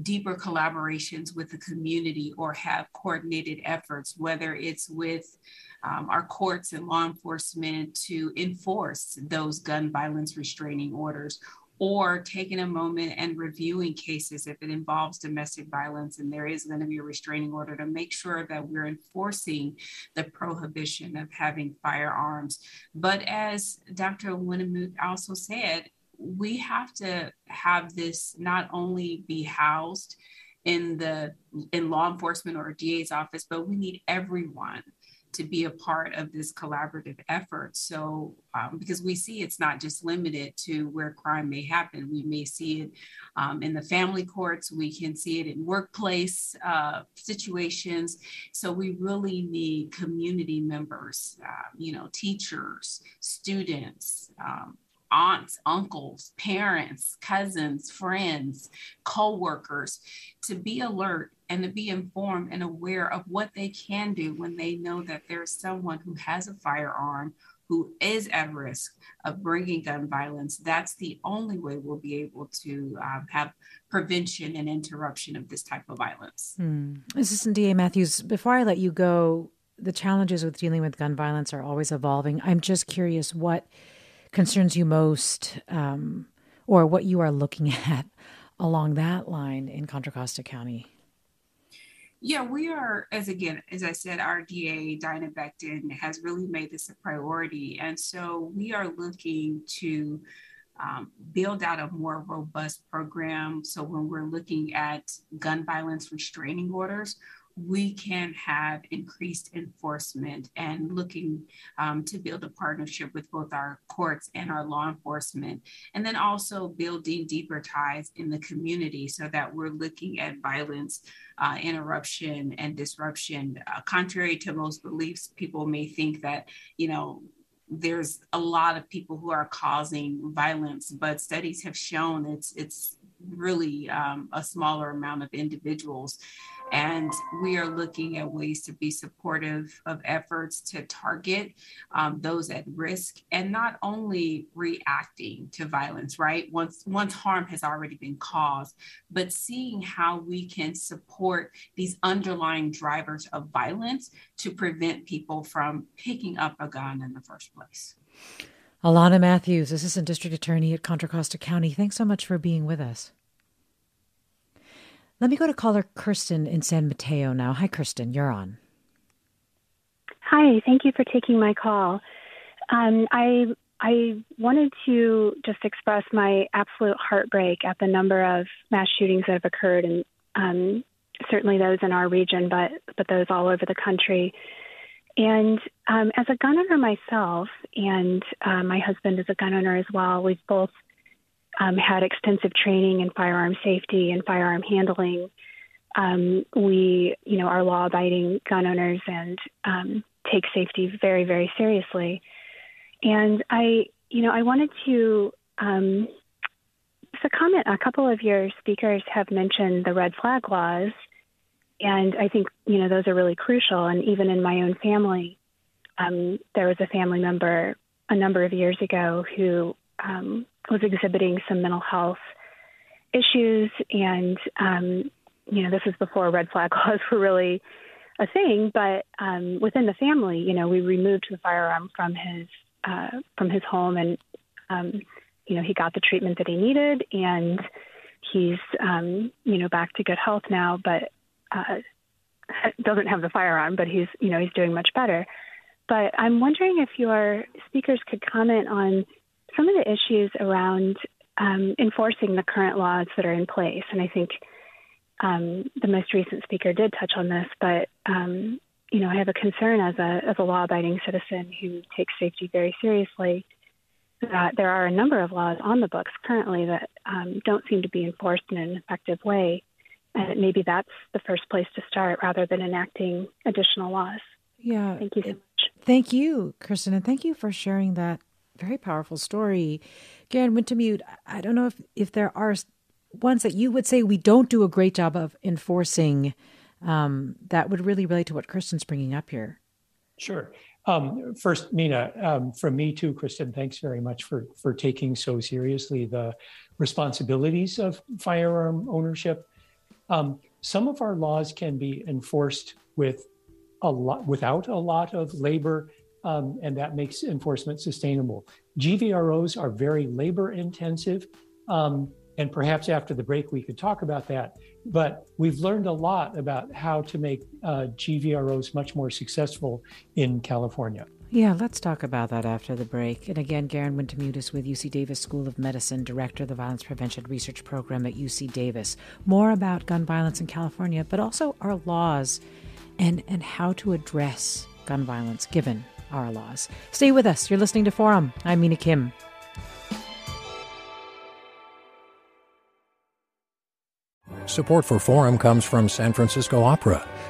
[0.00, 5.36] deeper collaborations with the community or have coordinated efforts, whether it's with
[5.84, 11.40] um, our courts and law enforcement to enforce those gun violence restraining orders,
[11.78, 16.62] or taking a moment and reviewing cases if it involves domestic violence and there is
[16.62, 19.76] going to be a restraining order to make sure that we're enforcing
[20.14, 22.60] the prohibition of having firearms.
[22.94, 24.36] But as Dr.
[24.36, 25.90] Wintemute also said,
[26.22, 30.16] we have to have this not only be housed
[30.64, 31.34] in the
[31.72, 34.82] in law enforcement or DA's office, but we need everyone
[35.32, 37.76] to be a part of this collaborative effort.
[37.76, 42.22] So, um, because we see it's not just limited to where crime may happen, we
[42.22, 42.90] may see it
[43.36, 48.18] um, in the family courts, we can see it in workplace uh, situations.
[48.52, 54.76] So, we really need community members, uh, you know, teachers, students, um,
[55.12, 58.70] aunts, uncles, parents, cousins, friends,
[59.04, 60.00] co-workers
[60.42, 64.56] to be alert and to be informed and aware of what they can do when
[64.56, 67.34] they know that there's someone who has a firearm
[67.72, 72.46] who is at risk of bringing gun violence, that's the only way we'll be able
[72.52, 73.52] to um, have
[73.90, 76.52] prevention and interruption of this type of violence.
[76.58, 76.96] Hmm.
[77.16, 81.54] Assistant DA Matthews, before I let you go, the challenges with dealing with gun violence
[81.54, 82.42] are always evolving.
[82.44, 83.66] I'm just curious what
[84.32, 86.26] concerns you most um,
[86.66, 88.06] or what you are looking at
[88.58, 90.86] along that line in Contra Costa County?
[92.24, 96.70] Yeah, we are, as again, as I said, our DA, Diana Becton, has really made
[96.70, 97.80] this a priority.
[97.80, 100.20] And so we are looking to
[100.80, 103.64] um, build out a more robust program.
[103.64, 107.16] So when we're looking at gun violence restraining orders,
[107.56, 111.42] we can have increased enforcement and looking
[111.78, 115.62] um, to build a partnership with both our courts and our law enforcement.
[115.94, 121.02] And then also building deeper ties in the community so that we're looking at violence,
[121.38, 123.58] uh, interruption, and disruption.
[123.66, 127.22] Uh, contrary to most beliefs, people may think that, you know,
[127.74, 132.98] there's a lot of people who are causing violence, but studies have shown it's it's
[133.28, 136.18] really um, a smaller amount of individuals
[136.72, 141.52] and we are looking at ways to be supportive of efforts to target
[141.92, 146.50] um, those at risk and not only reacting to violence, right?
[146.50, 148.74] Once, once harm has already been caused,
[149.10, 155.86] but seeing how we can support these underlying drivers of violence to prevent people from
[155.98, 157.96] picking up a gun in the first place.
[158.84, 162.80] Alana Matthews, Assistant District Attorney at Contra Costa County, thanks so much for being with
[162.80, 163.12] us.
[165.20, 167.52] Let me go to caller Kirsten in San Mateo now.
[167.52, 168.58] Hi, Kirsten, you're on.
[170.18, 172.00] Hi, thank you for taking my call.
[172.70, 173.46] Um, I
[173.80, 179.34] I wanted to just express my absolute heartbreak at the number of mass shootings that
[179.34, 180.84] have occurred, and um,
[181.30, 184.34] certainly those in our region, but but those all over the country.
[185.16, 189.76] And um, as a gun owner myself, and uh, my husband is a gun owner
[189.76, 190.70] as well, we've both
[191.60, 195.28] um, had extensive training in firearm safety and firearm handling.
[195.94, 202.22] Um, we, you know, are law-abiding gun owners and um, take safety very, very seriously.
[203.02, 206.08] And I, you know, I wanted to um,
[207.38, 207.66] comment.
[207.66, 210.92] A couple of your speakers have mentioned the red flag laws,
[211.82, 213.86] and I think you know those are really crucial.
[213.86, 215.38] And even in my own family,
[215.98, 217.76] um, there was a family member
[218.08, 222.18] a number of years ago who um, was exhibiting some mental health
[223.12, 225.10] issues, and um,
[225.50, 227.60] you know this was before red flag laws were really
[228.20, 228.70] a thing.
[228.72, 232.46] But um, within the family, you know, we removed the firearm from his
[232.84, 234.18] uh, from his home, and
[234.70, 235.00] um,
[235.46, 237.60] you know he got the treatment that he needed, and
[238.32, 241.10] he's um, you know back to good health now, but
[241.54, 241.80] uh,
[242.82, 245.26] doesn't have the firearm, but he's you know he's doing much better.
[245.88, 249.04] But I'm wondering if your speakers could comment on
[249.56, 250.96] some of the issues around
[251.38, 253.82] um, enforcing the current laws that are in place.
[253.90, 254.30] And I think
[255.20, 258.60] um, the most recent speaker did touch on this, but um,
[258.90, 262.50] you know, I have a concern as a as a law-abiding citizen who takes safety
[262.52, 263.46] very seriously.
[264.20, 267.82] That there are a number of laws on the books currently that um, don't seem
[267.82, 269.64] to be enforced in an effective way,
[270.14, 274.20] and maybe that's the first place to start rather than enacting additional laws.
[274.58, 274.98] Yeah.
[274.98, 275.38] Thank you so much.
[275.82, 278.20] Thank you, Kristen, and thank you for sharing that
[278.56, 279.80] very powerful story.
[280.28, 282.54] Garen Wintemute, I don't know if, if there are
[283.20, 286.34] ones that you would say we don't do a great job of enforcing
[286.86, 289.60] um, that would really relate to what Kristen's bringing up here.
[290.18, 290.52] Sure.
[290.86, 295.38] Um, first, Mina, um, from me too, Kristen, thanks very much for, for taking so
[295.40, 296.34] seriously the
[296.78, 299.46] responsibilities of firearm ownership.
[300.08, 303.26] Um, some of our laws can be enforced with
[303.82, 305.88] a lot without a lot of labor
[306.24, 308.46] um, and that makes enforcement sustainable.
[308.78, 311.26] GVROs are very labor intensive.
[311.68, 314.56] Um, and perhaps after the break, we could talk about that.
[314.86, 319.82] But we've learned a lot about how to make uh, GVROs much more successful
[320.16, 321.06] in California.
[321.34, 323.26] Yeah, let's talk about that after the break.
[323.26, 326.82] And again, Garen Wintemute is with UC Davis School of Medicine, Director of the Violence
[326.82, 328.98] Prevention Research Program at UC Davis.
[329.24, 332.42] More about gun violence in California, but also our laws
[332.98, 336.68] and, and how to address gun violence given our laws.
[336.90, 337.48] Stay with us.
[337.48, 338.34] You're listening to Forum.
[338.44, 339.10] I'm Mina Kim.
[344.44, 347.08] Support for Forum comes from San Francisco Opera.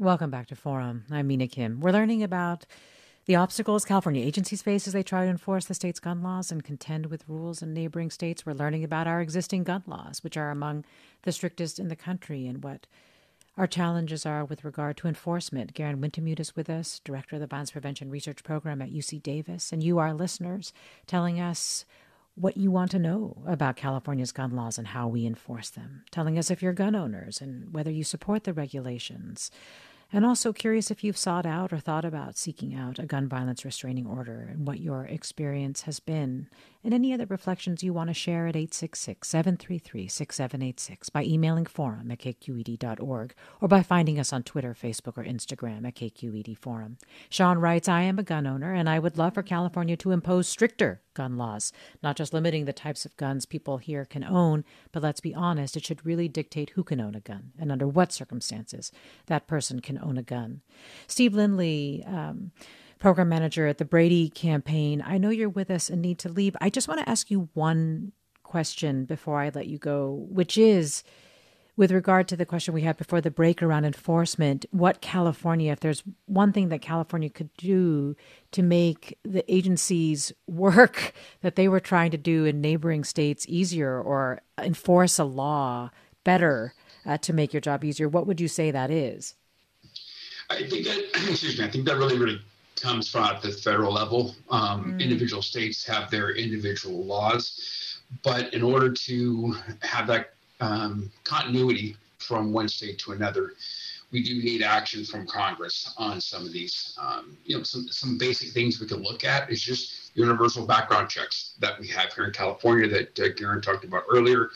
[0.00, 1.04] Welcome back to Forum.
[1.08, 1.78] I'm Mina Kim.
[1.78, 2.66] We're learning about
[3.26, 6.64] the obstacles California agencies face as they try to enforce the state's gun laws and
[6.64, 8.44] contend with rules in neighboring states.
[8.44, 10.84] We're learning about our existing gun laws, which are among
[11.22, 12.88] the strictest in the country, and what
[13.56, 15.74] our challenges are with regard to enforcement.
[15.74, 19.72] Garen Wintemute is with us, director of the Violence Prevention Research Program at UC Davis,
[19.72, 20.72] and you, our listeners,
[21.06, 21.84] telling us
[22.34, 26.38] what you want to know about California's gun laws and how we enforce them, telling
[26.38, 29.50] us if you're gun owners and whether you support the regulations.
[30.12, 33.64] And also curious if you've sought out or thought about seeking out a gun violence
[33.64, 36.48] restraining order and what your experience has been.
[36.84, 42.10] And any other reflections you want to share at 866 733 6786 by emailing forum
[42.12, 46.98] at kqed.org or by finding us on Twitter, Facebook, or Instagram at KQED Forum.
[47.28, 50.46] Sean writes I am a gun owner and I would love for California to impose
[50.46, 55.02] stricter gun laws, not just limiting the types of guns people here can own, but
[55.02, 58.12] let's be honest, it should really dictate who can own a gun and under what
[58.12, 58.92] circumstances
[59.26, 60.60] that person can own a gun.
[61.06, 62.50] Steve Lindley, um,
[62.98, 66.56] program manager at the Brady campaign, I know you're with us and need to leave.
[66.60, 68.12] I just want to ask you one
[68.42, 71.02] question before I let you go, which is
[71.76, 75.80] with regard to the question we had before the break around enforcement, what California, if
[75.80, 78.14] there's one thing that California could do
[78.52, 81.12] to make the agencies work
[81.42, 85.90] that they were trying to do in neighboring states easier or enforce a law
[86.24, 86.74] better
[87.06, 89.34] uh, to make your job easier, what would you say that is?
[90.50, 92.40] I think that, excuse me, I think that really, really
[92.80, 94.34] comes from at the federal level.
[94.50, 95.00] Um, mm.
[95.00, 102.52] Individual states have their individual laws, but in order to have that um, continuity from
[102.52, 103.52] one state to another,
[104.12, 106.96] we do need action from Congress on some of these.
[107.00, 111.08] Um, you know, some some basic things we can look at is just universal background
[111.08, 114.50] checks that we have here in California that uh, Garen talked about earlier.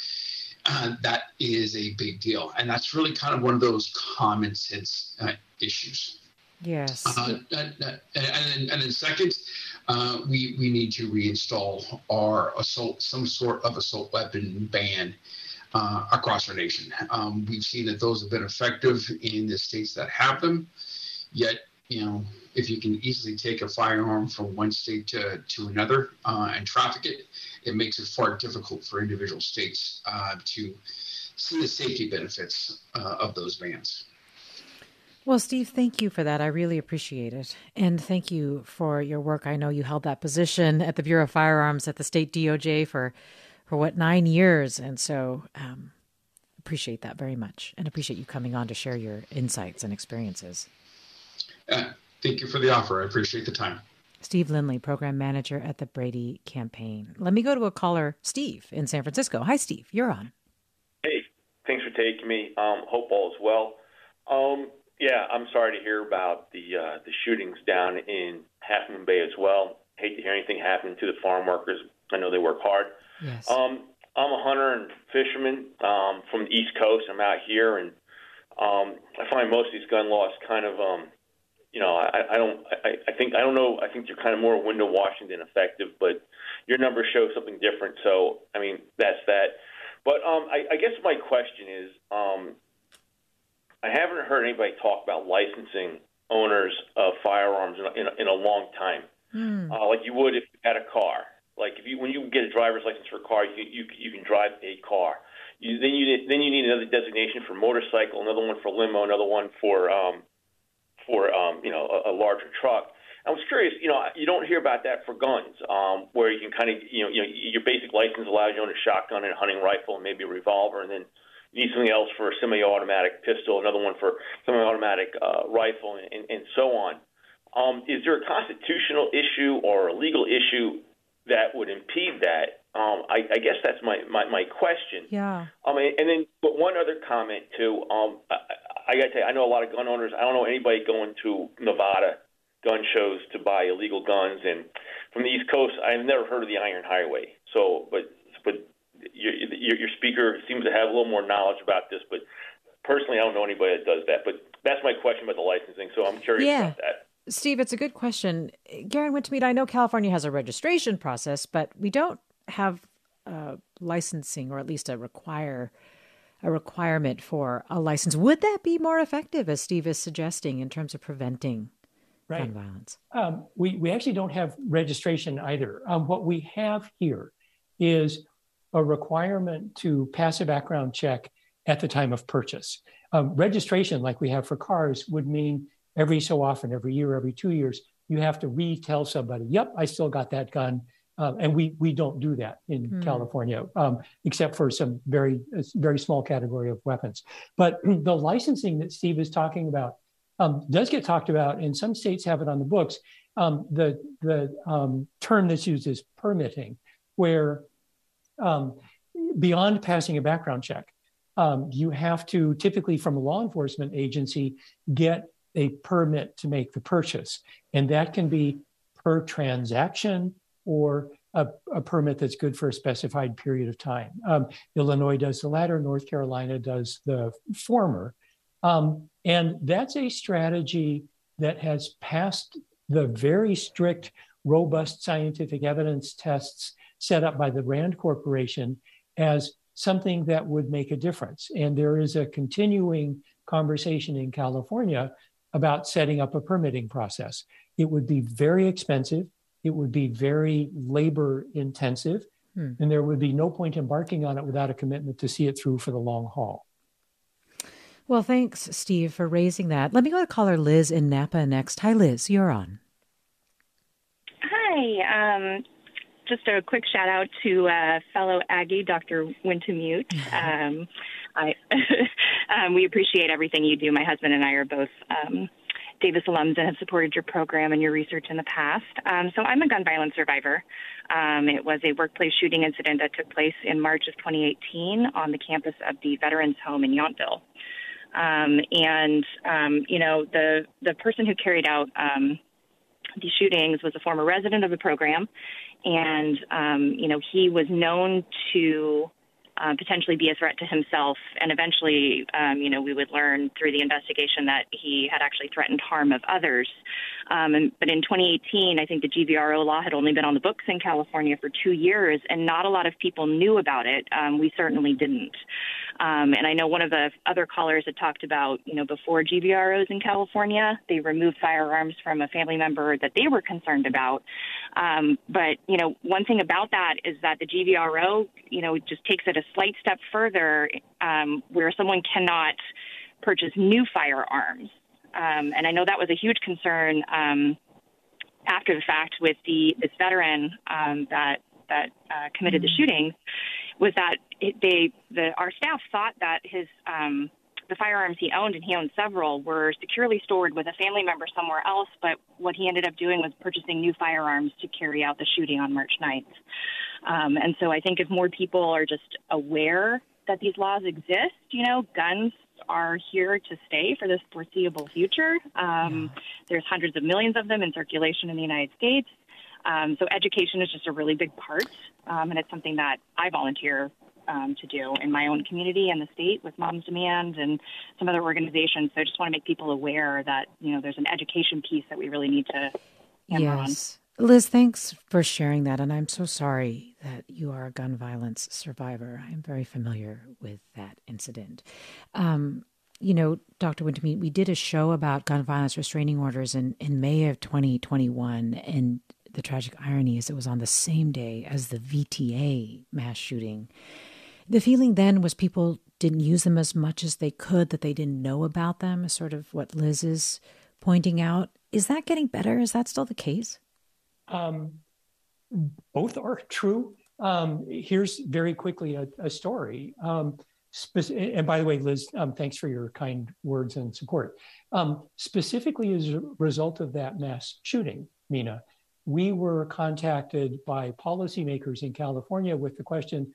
[0.64, 4.54] Uh, that is a big deal, and that's really kind of one of those common
[4.54, 6.20] sense uh, issues.
[6.60, 7.04] Yes.
[7.06, 7.74] Uh, and,
[8.14, 9.36] and, and, then second,
[9.86, 15.14] uh, we we need to reinstall our assault some sort of assault weapon ban
[15.74, 16.92] uh, across our nation.
[17.10, 20.68] Um, we've seen that those have been effective in the states that have them.
[21.32, 25.68] Yet, you know, if you can easily take a firearm from one state to, to
[25.68, 27.22] another uh, and traffic it,
[27.64, 30.74] it makes it far difficult for individual states uh, to
[31.36, 34.04] see the safety benefits uh, of those bans.
[35.24, 36.40] Well, Steve, thank you for that.
[36.40, 37.54] I really appreciate it.
[37.76, 39.46] And thank you for your work.
[39.46, 42.88] I know you held that position at the Bureau of Firearms at the state DOJ
[42.88, 43.12] for
[43.68, 45.92] for what nine years, and so um,
[46.58, 50.68] appreciate that very much, and appreciate you coming on to share your insights and experiences.
[51.68, 51.90] Uh,
[52.22, 53.02] thank you for the offer.
[53.02, 53.80] I appreciate the time.
[54.20, 57.14] Steve Lindley, program manager at the Brady campaign.
[57.18, 59.42] Let me go to a caller, Steve, in San Francisco.
[59.42, 59.86] Hi, Steve.
[59.92, 60.32] You're on.
[61.04, 61.22] Hey,
[61.66, 62.50] thanks for taking me.
[62.56, 63.74] Um, hope all is well.
[64.28, 69.04] Um, yeah, I'm sorry to hear about the uh, the shootings down in Half Moon
[69.04, 69.78] Bay as well.
[69.96, 71.78] Hate to hear anything happen to the farm workers.
[72.10, 72.86] I know they work hard.
[73.22, 73.50] Yes.
[73.50, 73.80] Um,
[74.16, 77.04] I'm a hunter and fisherman um, from the East Coast.
[77.10, 77.90] I'm out here, and
[78.58, 81.06] um, I find most of these gun laws kind of, um,
[81.72, 83.78] you know, I, I don't, I, I think, I don't know.
[83.80, 85.88] I think they're kind of more window washing than effective.
[86.00, 86.26] But
[86.66, 87.96] your numbers show something different.
[88.02, 89.58] So, I mean, that's that.
[90.04, 92.54] But um, I, I guess my question is, um,
[93.82, 96.00] I haven't heard anybody talk about licensing
[96.30, 99.02] owners of firearms in a, in in a long time,
[99.34, 99.70] mm.
[99.70, 101.24] uh, like you would if you at a car.
[101.58, 104.10] Like if you when you get a driver's license for a car, you you, you
[104.14, 105.18] can drive a car.
[105.58, 109.26] You, then you then you need another designation for motorcycle, another one for limo, another
[109.26, 110.22] one for um,
[111.06, 112.94] for um, you know a, a larger truck.
[113.26, 116.40] I was curious, you know, you don't hear about that for guns, um, where you
[116.40, 118.80] can kind of, you know, you know, your basic license allows you to own a
[118.88, 121.04] shotgun and a hunting rifle and maybe a revolver, and then
[121.52, 126.24] you need something else for a semi-automatic pistol, another one for semi-automatic uh, rifle, and,
[126.30, 127.04] and so on.
[127.52, 130.80] Um, is there a constitutional issue or a legal issue
[131.28, 132.64] that would impede that?
[132.74, 135.08] Um, I, I guess that's my, my, my question.
[135.10, 135.46] Yeah.
[135.66, 137.82] Um, and, and then, but one other comment too.
[137.90, 138.36] Um, I,
[138.88, 140.12] I got to tell you, I know a lot of gun owners.
[140.16, 142.18] I don't know anybody going to Nevada
[142.64, 144.64] gun shows to buy illegal guns, and
[145.12, 147.36] from the East Coast, I've never heard of the Iron Highway.
[147.54, 148.10] So, but
[148.44, 148.66] but
[149.12, 152.20] your, your, your speaker seems to have a little more knowledge about this, but
[152.84, 154.24] personally, I don't know anybody that does that.
[154.24, 155.90] But that's my question about the licensing.
[155.94, 156.72] So I'm curious yeah.
[156.72, 157.07] about that.
[157.28, 158.50] Steve, it's a good question.
[158.88, 162.80] Garen Wintemute, I know California has a registration process, but we don't have
[163.80, 165.70] licensing or at least a require
[166.42, 168.14] a requirement for a license.
[168.14, 171.70] Would that be more effective, as Steve is suggesting, in terms of preventing
[172.28, 172.44] right.
[172.44, 172.98] gun violence?
[173.12, 175.82] Um, we, we actually don't have registration either.
[175.88, 177.32] Um, what we have here
[177.80, 178.24] is
[178.72, 181.28] a requirement to pass a background check
[181.66, 182.82] at the time of purchase.
[183.12, 185.66] Um, registration, like we have for cars, would mean
[185.98, 189.84] every so often, every year, every two years, you have to retell somebody, yep, I
[189.84, 190.82] still got that gun.
[191.18, 193.02] Um, and we we don't do that in mm.
[193.02, 195.40] California, um, except for some very
[195.74, 197.24] very small category of weapons.
[197.56, 199.96] But the licensing that Steve is talking about
[200.38, 202.98] um, does get talked about, and some states have it on the books.
[203.36, 206.78] Um, the the um, term that's used is permitting,
[207.16, 207.64] where
[208.38, 208.78] um,
[209.36, 210.86] beyond passing a background check,
[211.72, 214.54] you have to typically from a law enforcement agency
[214.94, 215.24] get
[215.54, 217.40] a permit to make the purchase,
[217.72, 218.60] and that can be
[219.02, 220.34] per transaction
[220.64, 224.10] or a, a, permit that's good for a specified period of time.
[224.26, 228.14] Um, Illinois does the latter, North Carolina does the former.
[228.62, 231.04] Um, and that's a strategy
[231.38, 234.12] that has passed the very strict,
[234.44, 238.78] robust scientific evidence tests set up by the RAND Corporation
[239.16, 241.50] as something that would make a difference.
[241.54, 245.12] And there is a continuing conversation in California
[245.52, 247.44] about setting up a permitting process.
[247.76, 249.28] It would be very expensive
[249.64, 252.24] it would be very labor intensive,
[252.54, 252.72] hmm.
[252.78, 255.58] and there would be no point embarking on it without a commitment to see it
[255.58, 256.64] through for the long haul.
[258.06, 259.92] Well, thanks, Steve, for raising that.
[259.92, 261.80] Let me go to caller Liz in Napa next.
[261.80, 262.78] Hi, Liz, you're on.
[264.42, 265.36] Hi.
[265.36, 265.64] Um,
[266.28, 269.26] just a quick shout out to uh, fellow Aggie, Dr.
[269.44, 270.06] Wintemute.
[270.30, 270.86] Um,
[271.34, 271.54] I,
[272.66, 273.90] um, we appreciate everything you do.
[273.92, 275.48] My husband and I are both um,
[276.00, 278.84] Davis alums and have supported your program and your research in the past.
[279.06, 280.62] Um, so I'm a gun violence survivor.
[281.10, 285.32] Um, it was a workplace shooting incident that took place in March of 2018 on
[285.32, 287.40] the campus of the Veterans Home in Yountville.
[288.14, 292.38] Um, and um, you know the the person who carried out um,
[293.16, 295.28] the shootings was a former resident of the program,
[295.84, 299.10] and um, you know he was known to
[299.60, 301.18] uh, potentially be a threat to himself.
[301.40, 305.50] And eventually, um, you know, we would learn through the investigation that he had actually
[305.52, 306.68] threatened harm of others.
[307.30, 310.40] Um, and, but in 2018, I think the GVRO law had only been on the
[310.40, 314.06] books in California for two years, and not a lot of people knew about it.
[314.12, 315.36] Um, we certainly didn't.
[316.00, 319.22] Um, and I know one of the other callers had talked about, you know, before
[319.24, 324.22] GVROs in California, they removed firearms from a family member that they were concerned about.
[324.76, 329.04] Um, but, you know, one thing about that is that the GVRO, you know, just
[329.04, 330.70] takes it a slight step further
[331.00, 332.54] um, where someone cannot
[333.22, 334.70] purchase new firearms.
[335.14, 337.56] Um, and I know that was a huge concern um,
[338.46, 341.36] after the fact with the this veteran um, that
[341.68, 343.12] that uh, committed the shooting
[343.78, 347.30] was that it, they the our staff thought that his um,
[347.68, 351.26] the firearms he owned, and he owned several, were securely stored with a family member
[351.36, 351.88] somewhere else.
[352.00, 355.60] But what he ended up doing was purchasing new firearms to carry out the shooting
[355.60, 356.24] on March 9th.
[357.06, 361.36] Um, and so I think if more people are just aware that these laws exist,
[361.50, 362.32] you know, guns
[362.68, 365.36] are here to stay for this foreseeable future.
[365.56, 366.10] Um,
[366.48, 369.08] there's hundreds of millions of them in circulation in the United States.
[369.64, 371.66] Um, so education is just a really big part,
[372.06, 373.90] um, and it's something that I volunteer
[374.28, 377.60] um, to do in my own community and the state with Moms Demand and
[377.98, 378.90] some other organizations.
[378.94, 381.84] So I just want to make people aware that you know there's an education piece
[381.88, 382.70] that we really need to
[383.30, 383.98] hammer yes.
[383.98, 384.07] on.
[384.20, 385.78] Liz, thanks for sharing that.
[385.78, 389.22] And I'm so sorry that you are a gun violence survivor.
[389.24, 391.62] I am very familiar with that incident.
[392.14, 392.64] Um,
[392.98, 393.84] you know, Dr.
[393.84, 398.54] Wintemute, we did a show about gun violence restraining orders in, in May of 2021,
[398.54, 398.98] and
[399.32, 403.68] the tragic irony is it was on the same day as the VTA mass shooting.
[404.48, 407.92] The feeling then was people didn't use them as much as they could, that they
[407.92, 410.40] didn't know about them, is sort of what Liz is
[410.80, 411.50] pointing out.
[411.70, 412.58] Is that getting better?
[412.58, 413.60] Is that still the case?
[414.30, 414.74] Um,
[415.94, 416.94] both are true.
[417.20, 419.94] Um, here's very quickly a, a story.
[420.02, 420.36] Um,
[420.70, 424.36] spe- and by the way, Liz, um, thanks for your kind words and support.
[424.72, 428.62] Um, specifically, as a result of that mass shooting, Mina,
[429.04, 433.32] we were contacted by policymakers in California with the question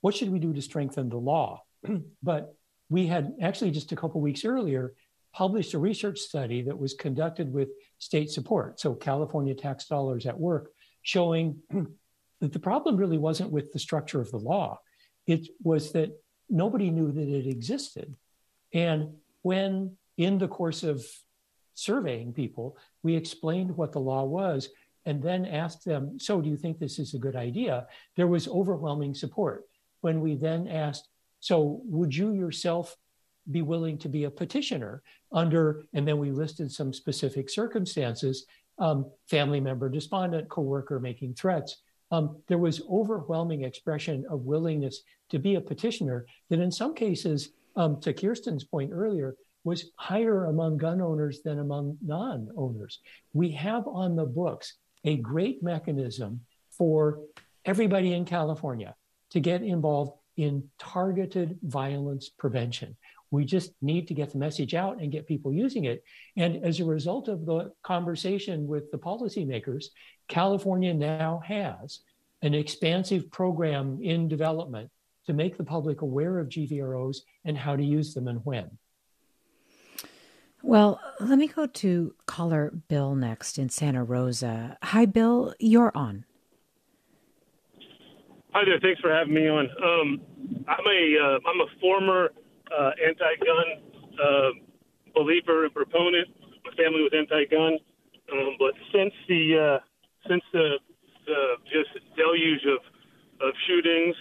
[0.00, 1.62] what should we do to strengthen the law?
[2.22, 2.54] but
[2.88, 4.94] we had actually just a couple weeks earlier
[5.32, 7.68] published a research study that was conducted with
[7.98, 10.72] state support, so California tax dollars at work,
[11.02, 11.58] showing
[12.40, 14.78] that the problem really wasn't with the structure of the law.
[15.26, 16.10] It was that
[16.48, 18.14] nobody knew that it existed.
[18.72, 21.04] And when, in the course of
[21.74, 24.68] surveying people, we explained what the law was
[25.06, 27.86] and then asked them, So, do you think this is a good idea?
[28.16, 29.64] There was overwhelming support.
[30.00, 31.08] When we then asked,
[31.40, 32.96] So, would you yourself
[33.50, 38.46] be willing to be a petitioner under, and then we listed some specific circumstances
[38.78, 41.82] um, family member despondent, coworker making threats.
[42.10, 47.50] Um, there was overwhelming expression of willingness to be a petitioner that in some cases,
[47.76, 53.00] um, to Kirsten's point earlier, was higher among gun owners than among non owners.
[53.32, 54.74] We have on the books
[55.04, 56.40] a great mechanism
[56.70, 57.20] for
[57.64, 58.96] everybody in California
[59.30, 62.96] to get involved in targeted violence prevention.
[63.30, 66.02] We just need to get the message out and get people using it.
[66.36, 69.86] And as a result of the conversation with the policymakers,
[70.28, 72.00] California now has
[72.42, 74.90] an expansive program in development
[75.26, 78.70] to make the public aware of GVROs and how to use them and when.
[80.62, 84.76] Well, let me go to caller Bill next in Santa Rosa.
[84.82, 86.24] Hi, Bill, you're on.
[88.52, 88.80] Hi there.
[88.80, 89.70] Thanks for having me on.
[89.82, 90.20] Um,
[90.66, 92.32] I'm a am uh, a former
[92.70, 93.66] uh, anti-gun
[94.22, 94.50] uh,
[95.14, 96.28] believer and proponent.
[96.64, 97.78] My family was anti-gun,
[98.32, 100.78] um, but since the uh, since the,
[101.26, 102.80] the just deluge of
[103.40, 104.14] of shootings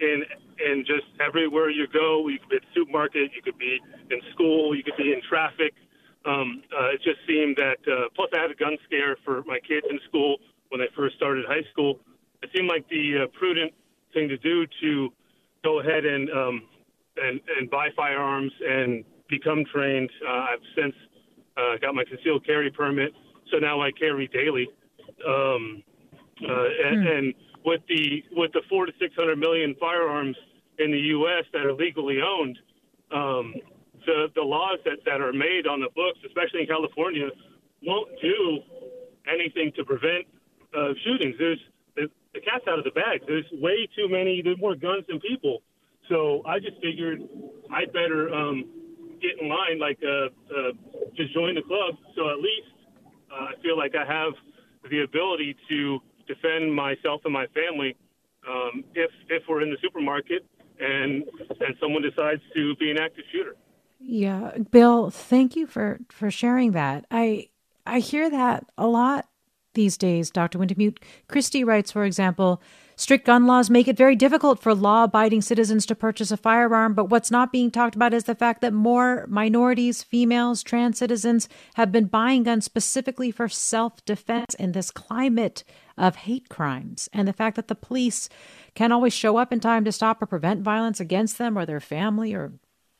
[0.00, 0.24] in
[0.58, 3.80] and just everywhere you go, you could be at the supermarket, you could be
[4.10, 5.74] in school, you could be in traffic.
[6.26, 7.78] Um, uh, it just seemed that.
[7.86, 10.38] Uh, plus, I had a gun scare for my kids in school
[10.68, 12.00] when they first started high school.
[12.42, 13.72] It seemed like the uh, prudent
[14.12, 15.12] thing to do to
[15.62, 16.62] go ahead and um,
[17.16, 20.10] and, and buy firearms and become trained.
[20.26, 20.94] Uh, I've since
[21.56, 23.12] uh, got my concealed carry permit,
[23.50, 24.68] so now I carry daily.
[25.26, 25.82] Um,
[26.42, 27.08] uh, and, hmm.
[27.08, 27.34] and
[27.64, 30.36] with the with the four to six hundred million firearms
[30.78, 31.44] in the U.S.
[31.52, 32.58] that are legally owned,
[33.12, 33.54] um,
[34.06, 37.28] the the laws that, that are made on the books, especially in California,
[37.82, 38.58] won't do
[39.32, 40.26] anything to prevent
[40.76, 41.36] uh, shootings.
[41.38, 41.60] There's
[41.96, 43.22] the, the cat's out of the bag.
[43.26, 44.42] There's way too many.
[44.42, 45.62] There's more guns than people.
[46.08, 47.22] So I just figured
[47.72, 48.64] I'd better um,
[49.20, 50.72] get in line, like uh, uh,
[51.16, 51.96] just join the club.
[52.14, 52.74] So at least
[53.32, 54.32] uh, I feel like I have
[54.90, 57.96] the ability to defend myself and my family
[58.48, 60.46] um, if if we're in the supermarket
[60.78, 61.24] and
[61.60, 63.56] and someone decides to be an active shooter.
[63.98, 67.06] Yeah, Bill, thank you for for sharing that.
[67.10, 67.48] I
[67.86, 69.28] I hear that a lot
[69.74, 70.58] these days, Dr.
[70.58, 70.98] Wintemute.
[71.28, 72.62] Christy writes, for example,
[72.96, 76.94] Strict gun laws make it very difficult for law abiding citizens to purchase a firearm,
[76.94, 81.48] but what's not being talked about is the fact that more minorities, females, trans citizens
[81.74, 85.64] have been buying guns specifically for self defense in this climate
[85.98, 87.08] of hate crimes.
[87.12, 88.28] And the fact that the police
[88.74, 91.80] can't always show up in time to stop or prevent violence against them or their
[91.80, 92.52] family or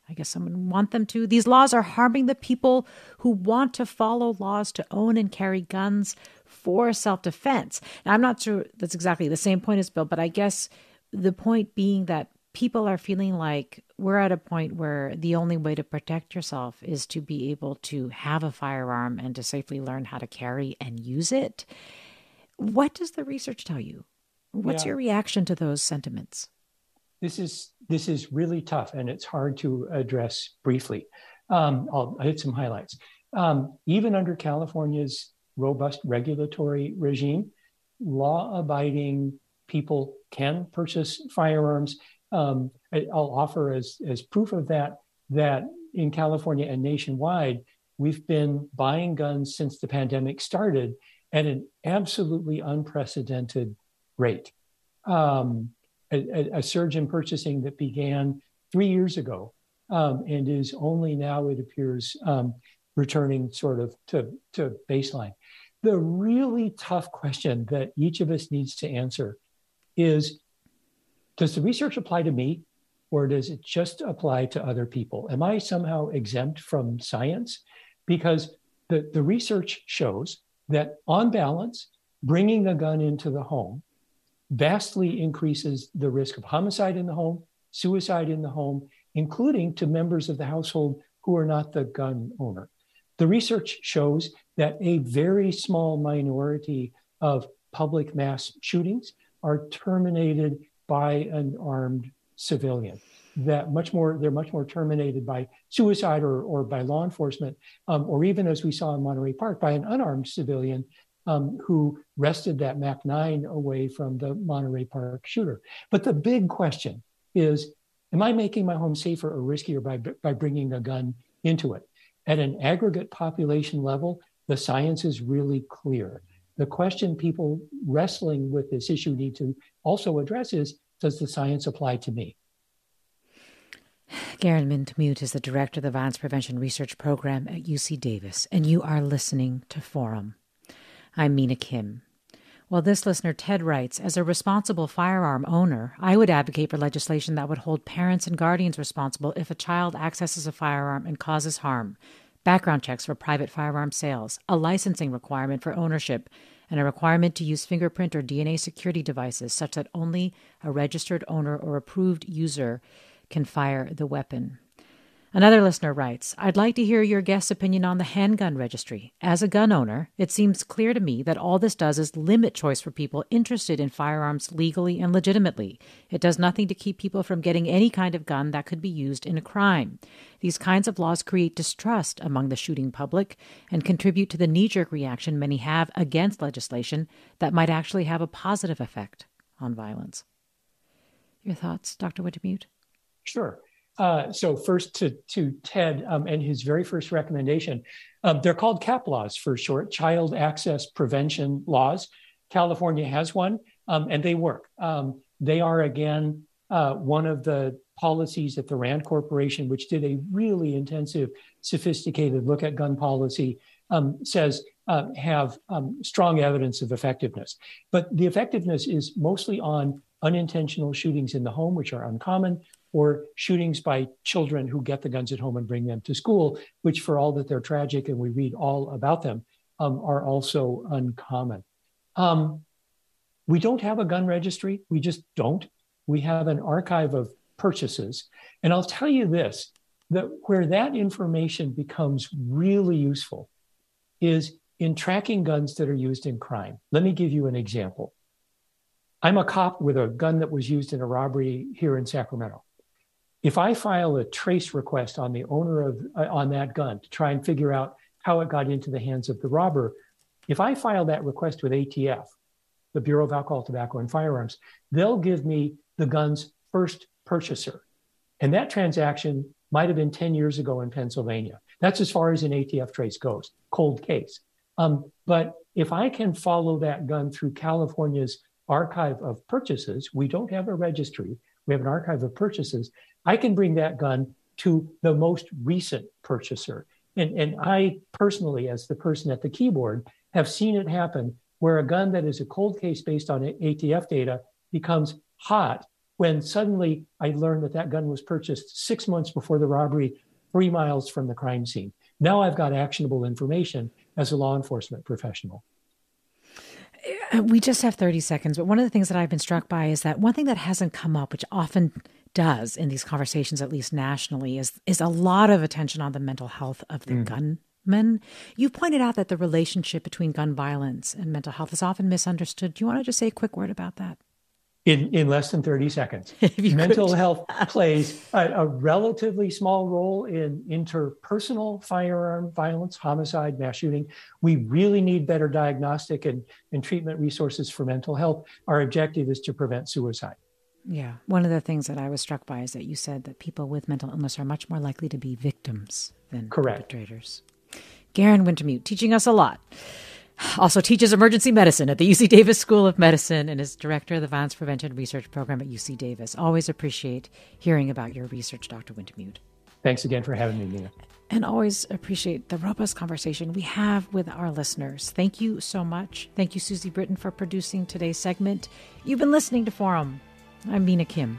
[0.08, 1.26] I guess someone want them to.
[1.26, 2.86] These laws are harming the people
[3.18, 6.14] who want to follow laws to own and carry guns
[6.54, 7.80] for self defense.
[8.06, 10.68] I'm not sure that's exactly the same point as Bill, but I guess
[11.12, 15.56] the point being that people are feeling like we're at a point where the only
[15.56, 19.80] way to protect yourself is to be able to have a firearm and to safely
[19.80, 21.66] learn how to carry and use it.
[22.56, 24.04] What does the research tell you?
[24.52, 24.90] What's yeah.
[24.90, 26.48] your reaction to those sentiments?
[27.20, 31.06] This is this is really tough, and it's hard to address briefly.
[31.50, 32.96] Um, I'll hit some highlights.
[33.36, 37.50] Um, even under California's robust regulatory regime.
[38.00, 39.38] Law abiding
[39.68, 41.98] people can purchase firearms.
[42.32, 44.98] Um, I'll offer as, as proof of that
[45.30, 47.60] that in California and nationwide,
[47.98, 50.94] we've been buying guns since the pandemic started
[51.32, 53.76] at an absolutely unprecedented
[54.18, 54.52] rate.
[55.06, 55.70] Um,
[56.12, 58.40] a, a, surge in purchasing that began
[58.72, 59.52] three years ago
[59.90, 62.54] um, and is only now, it appears, um,
[62.96, 65.32] returning sort of to, to baseline.
[65.82, 69.36] the really tough question that each of us needs to answer
[69.96, 70.40] is
[71.36, 72.62] Does the research apply to me
[73.10, 75.28] or does it just apply to other people?
[75.30, 77.62] Am I somehow exempt from science?
[78.06, 78.56] Because
[78.88, 80.38] the, the research shows
[80.68, 81.88] that, on balance,
[82.22, 83.82] bringing a gun into the home
[84.50, 89.86] vastly increases the risk of homicide in the home, suicide in the home, including to
[89.86, 92.68] members of the household who are not the gun owner.
[93.18, 99.12] The research shows that a very small minority of public mass shootings
[99.42, 103.00] are terminated by an armed civilian.
[103.36, 107.56] That much more, they're much more terminated by suicide or, or by law enforcement,
[107.88, 110.84] um, or even as we saw in Monterey Park, by an unarmed civilian
[111.26, 115.60] um, who wrested that Mac 9 away from the Monterey Park shooter.
[115.90, 117.02] But the big question
[117.34, 117.72] is
[118.12, 121.82] Am I making my home safer or riskier by, by bringing a gun into it?
[122.26, 126.22] At an aggregate population level, the science is really clear.
[126.56, 131.66] The question people wrestling with this issue need to also address is Does the science
[131.66, 132.36] apply to me?
[134.38, 138.64] Garen Wintemute is the director of the Violence Prevention Research Program at UC Davis, and
[138.66, 140.34] you are listening to Forum.
[141.16, 142.02] I'm Mina Kim.
[142.70, 147.34] Well, this listener, Ted, writes As a responsible firearm owner, I would advocate for legislation
[147.34, 151.58] that would hold parents and guardians responsible if a child accesses a firearm and causes
[151.58, 151.98] harm,
[152.42, 156.30] background checks for private firearm sales, a licensing requirement for ownership,
[156.70, 161.22] and a requirement to use fingerprint or DNA security devices such that only a registered
[161.28, 162.80] owner or approved user
[163.28, 164.58] can fire the weapon.
[165.36, 169.14] Another listener writes I'd like to hear your guest's opinion on the handgun registry.
[169.20, 172.54] As a gun owner, it seems clear to me that all this does is limit
[172.54, 175.80] choice for people interested in firearms legally and legitimately.
[176.08, 178.88] It does nothing to keep people from getting any kind of gun that could be
[178.88, 179.98] used in a crime.
[180.38, 183.36] These kinds of laws create distrust among the shooting public
[183.72, 187.08] and contribute to the knee jerk reaction many have against legislation
[187.40, 189.26] that might actually have a positive effect
[189.60, 190.22] on violence.
[191.42, 192.22] Your thoughts, Dr.
[192.22, 192.66] Wintemute?
[193.24, 193.63] Sure.
[193.98, 197.82] Uh, so first to to Ted um, and his very first recommendation,
[198.24, 202.08] um, they're called CAP laws for short, Child Access Prevention Laws.
[202.50, 204.68] California has one, um, and they work.
[204.78, 210.04] Um, they are again uh, one of the policies at the Rand Corporation, which did
[210.04, 211.30] a really intensive,
[211.60, 213.58] sophisticated look at gun policy,
[213.90, 217.56] um, says uh, have um, strong evidence of effectiveness.
[217.92, 222.62] But the effectiveness is mostly on unintentional shootings in the home, which are uncommon,
[222.94, 226.58] or shootings by children who get the guns at home and bring them to school,
[226.82, 229.44] which, for all that they're tragic and we read all about them,
[229.80, 231.64] um, are also uncommon.
[232.14, 232.60] Um,
[233.48, 234.82] we don't have a gun registry.
[234.88, 235.66] We just don't.
[236.06, 238.28] We have an archive of purchases.
[238.62, 239.72] And I'll tell you this
[240.10, 243.48] that where that information becomes really useful
[244.20, 246.78] is in tracking guns that are used in crime.
[246.92, 248.12] Let me give you an example.
[249.20, 252.62] I'm a cop with a gun that was used in a robbery here in Sacramento.
[253.44, 257.10] If I file a trace request on the owner of uh, on that gun to
[257.10, 259.92] try and figure out how it got into the hands of the robber,
[260.48, 262.24] if I file that request with ATF,
[262.94, 264.56] the Bureau of Alcohol, Tobacco, and Firearms,
[264.90, 267.82] they'll give me the gun's first purchaser.
[268.40, 271.60] And that transaction might have been 10 years ago in Pennsylvania.
[271.80, 274.40] That's as far as an ATF trace goes, cold case.
[274.78, 278.38] Um, but if I can follow that gun through California's
[278.68, 281.36] archive of purchases, we don't have a registry,
[281.66, 282.90] we have an archive of purchases.
[283.24, 286.86] I can bring that gun to the most recent purchaser.
[287.16, 291.78] And, and I personally, as the person at the keyboard, have seen it happen where
[291.78, 294.40] a gun that is a cold case based on ATF data
[294.72, 295.86] becomes hot
[296.16, 300.20] when suddenly I learn that that gun was purchased six months before the robbery,
[300.52, 301.92] three miles from the crime scene.
[302.20, 305.64] Now I've got actionable information as a law enforcement professional.
[307.34, 309.68] Uh, we just have 30 seconds, but one of the things that I've been struck
[309.68, 311.92] by is that one thing that hasn't come up, which often
[312.32, 316.20] does in these conversations, at least nationally, is is a lot of attention on the
[316.20, 317.24] mental health of the mm.
[317.24, 318.20] gunmen.
[318.56, 322.74] You pointed out that the relationship between gun violence and mental health is often misunderstood.
[322.74, 324.18] Do you want to just say a quick word about that?
[324.84, 326.34] In, in less than 30 seconds.
[326.58, 327.16] Mental could.
[327.16, 334.08] health plays a, a, relatively small role in interpersonal firearm violence, homicide, mass shooting.
[334.42, 338.44] We really need better diagnostic and, and treatment resources for mental health.
[338.68, 340.36] Our objective is to prevent suicide.
[340.86, 341.14] Yeah.
[341.26, 343.68] One of the things that I was struck by is that you said that people
[343.68, 346.90] with mental illness are much more likely to be victims than Correct.
[346.90, 347.42] perpetrators.
[348.12, 349.60] Garen Wintemute teaching us a lot.
[350.58, 354.20] Also teaches emergency medicine at the UC Davis School of Medicine and is director of
[354.20, 356.34] the Violence Prevention Research Program at UC Davis.
[356.36, 357.28] Always appreciate
[357.58, 358.94] hearing about your research, Dr.
[358.94, 359.36] Wintemute.
[359.82, 360.90] Thanks again for having me, Nina.
[361.30, 365.10] and always appreciate the robust conversation we have with our listeners.
[365.10, 366.28] Thank you so much.
[366.36, 368.68] Thank you, Susie Britton, for producing today's segment.
[369.04, 370.20] You've been listening to Forum.
[370.68, 371.38] I'm Mina Kim.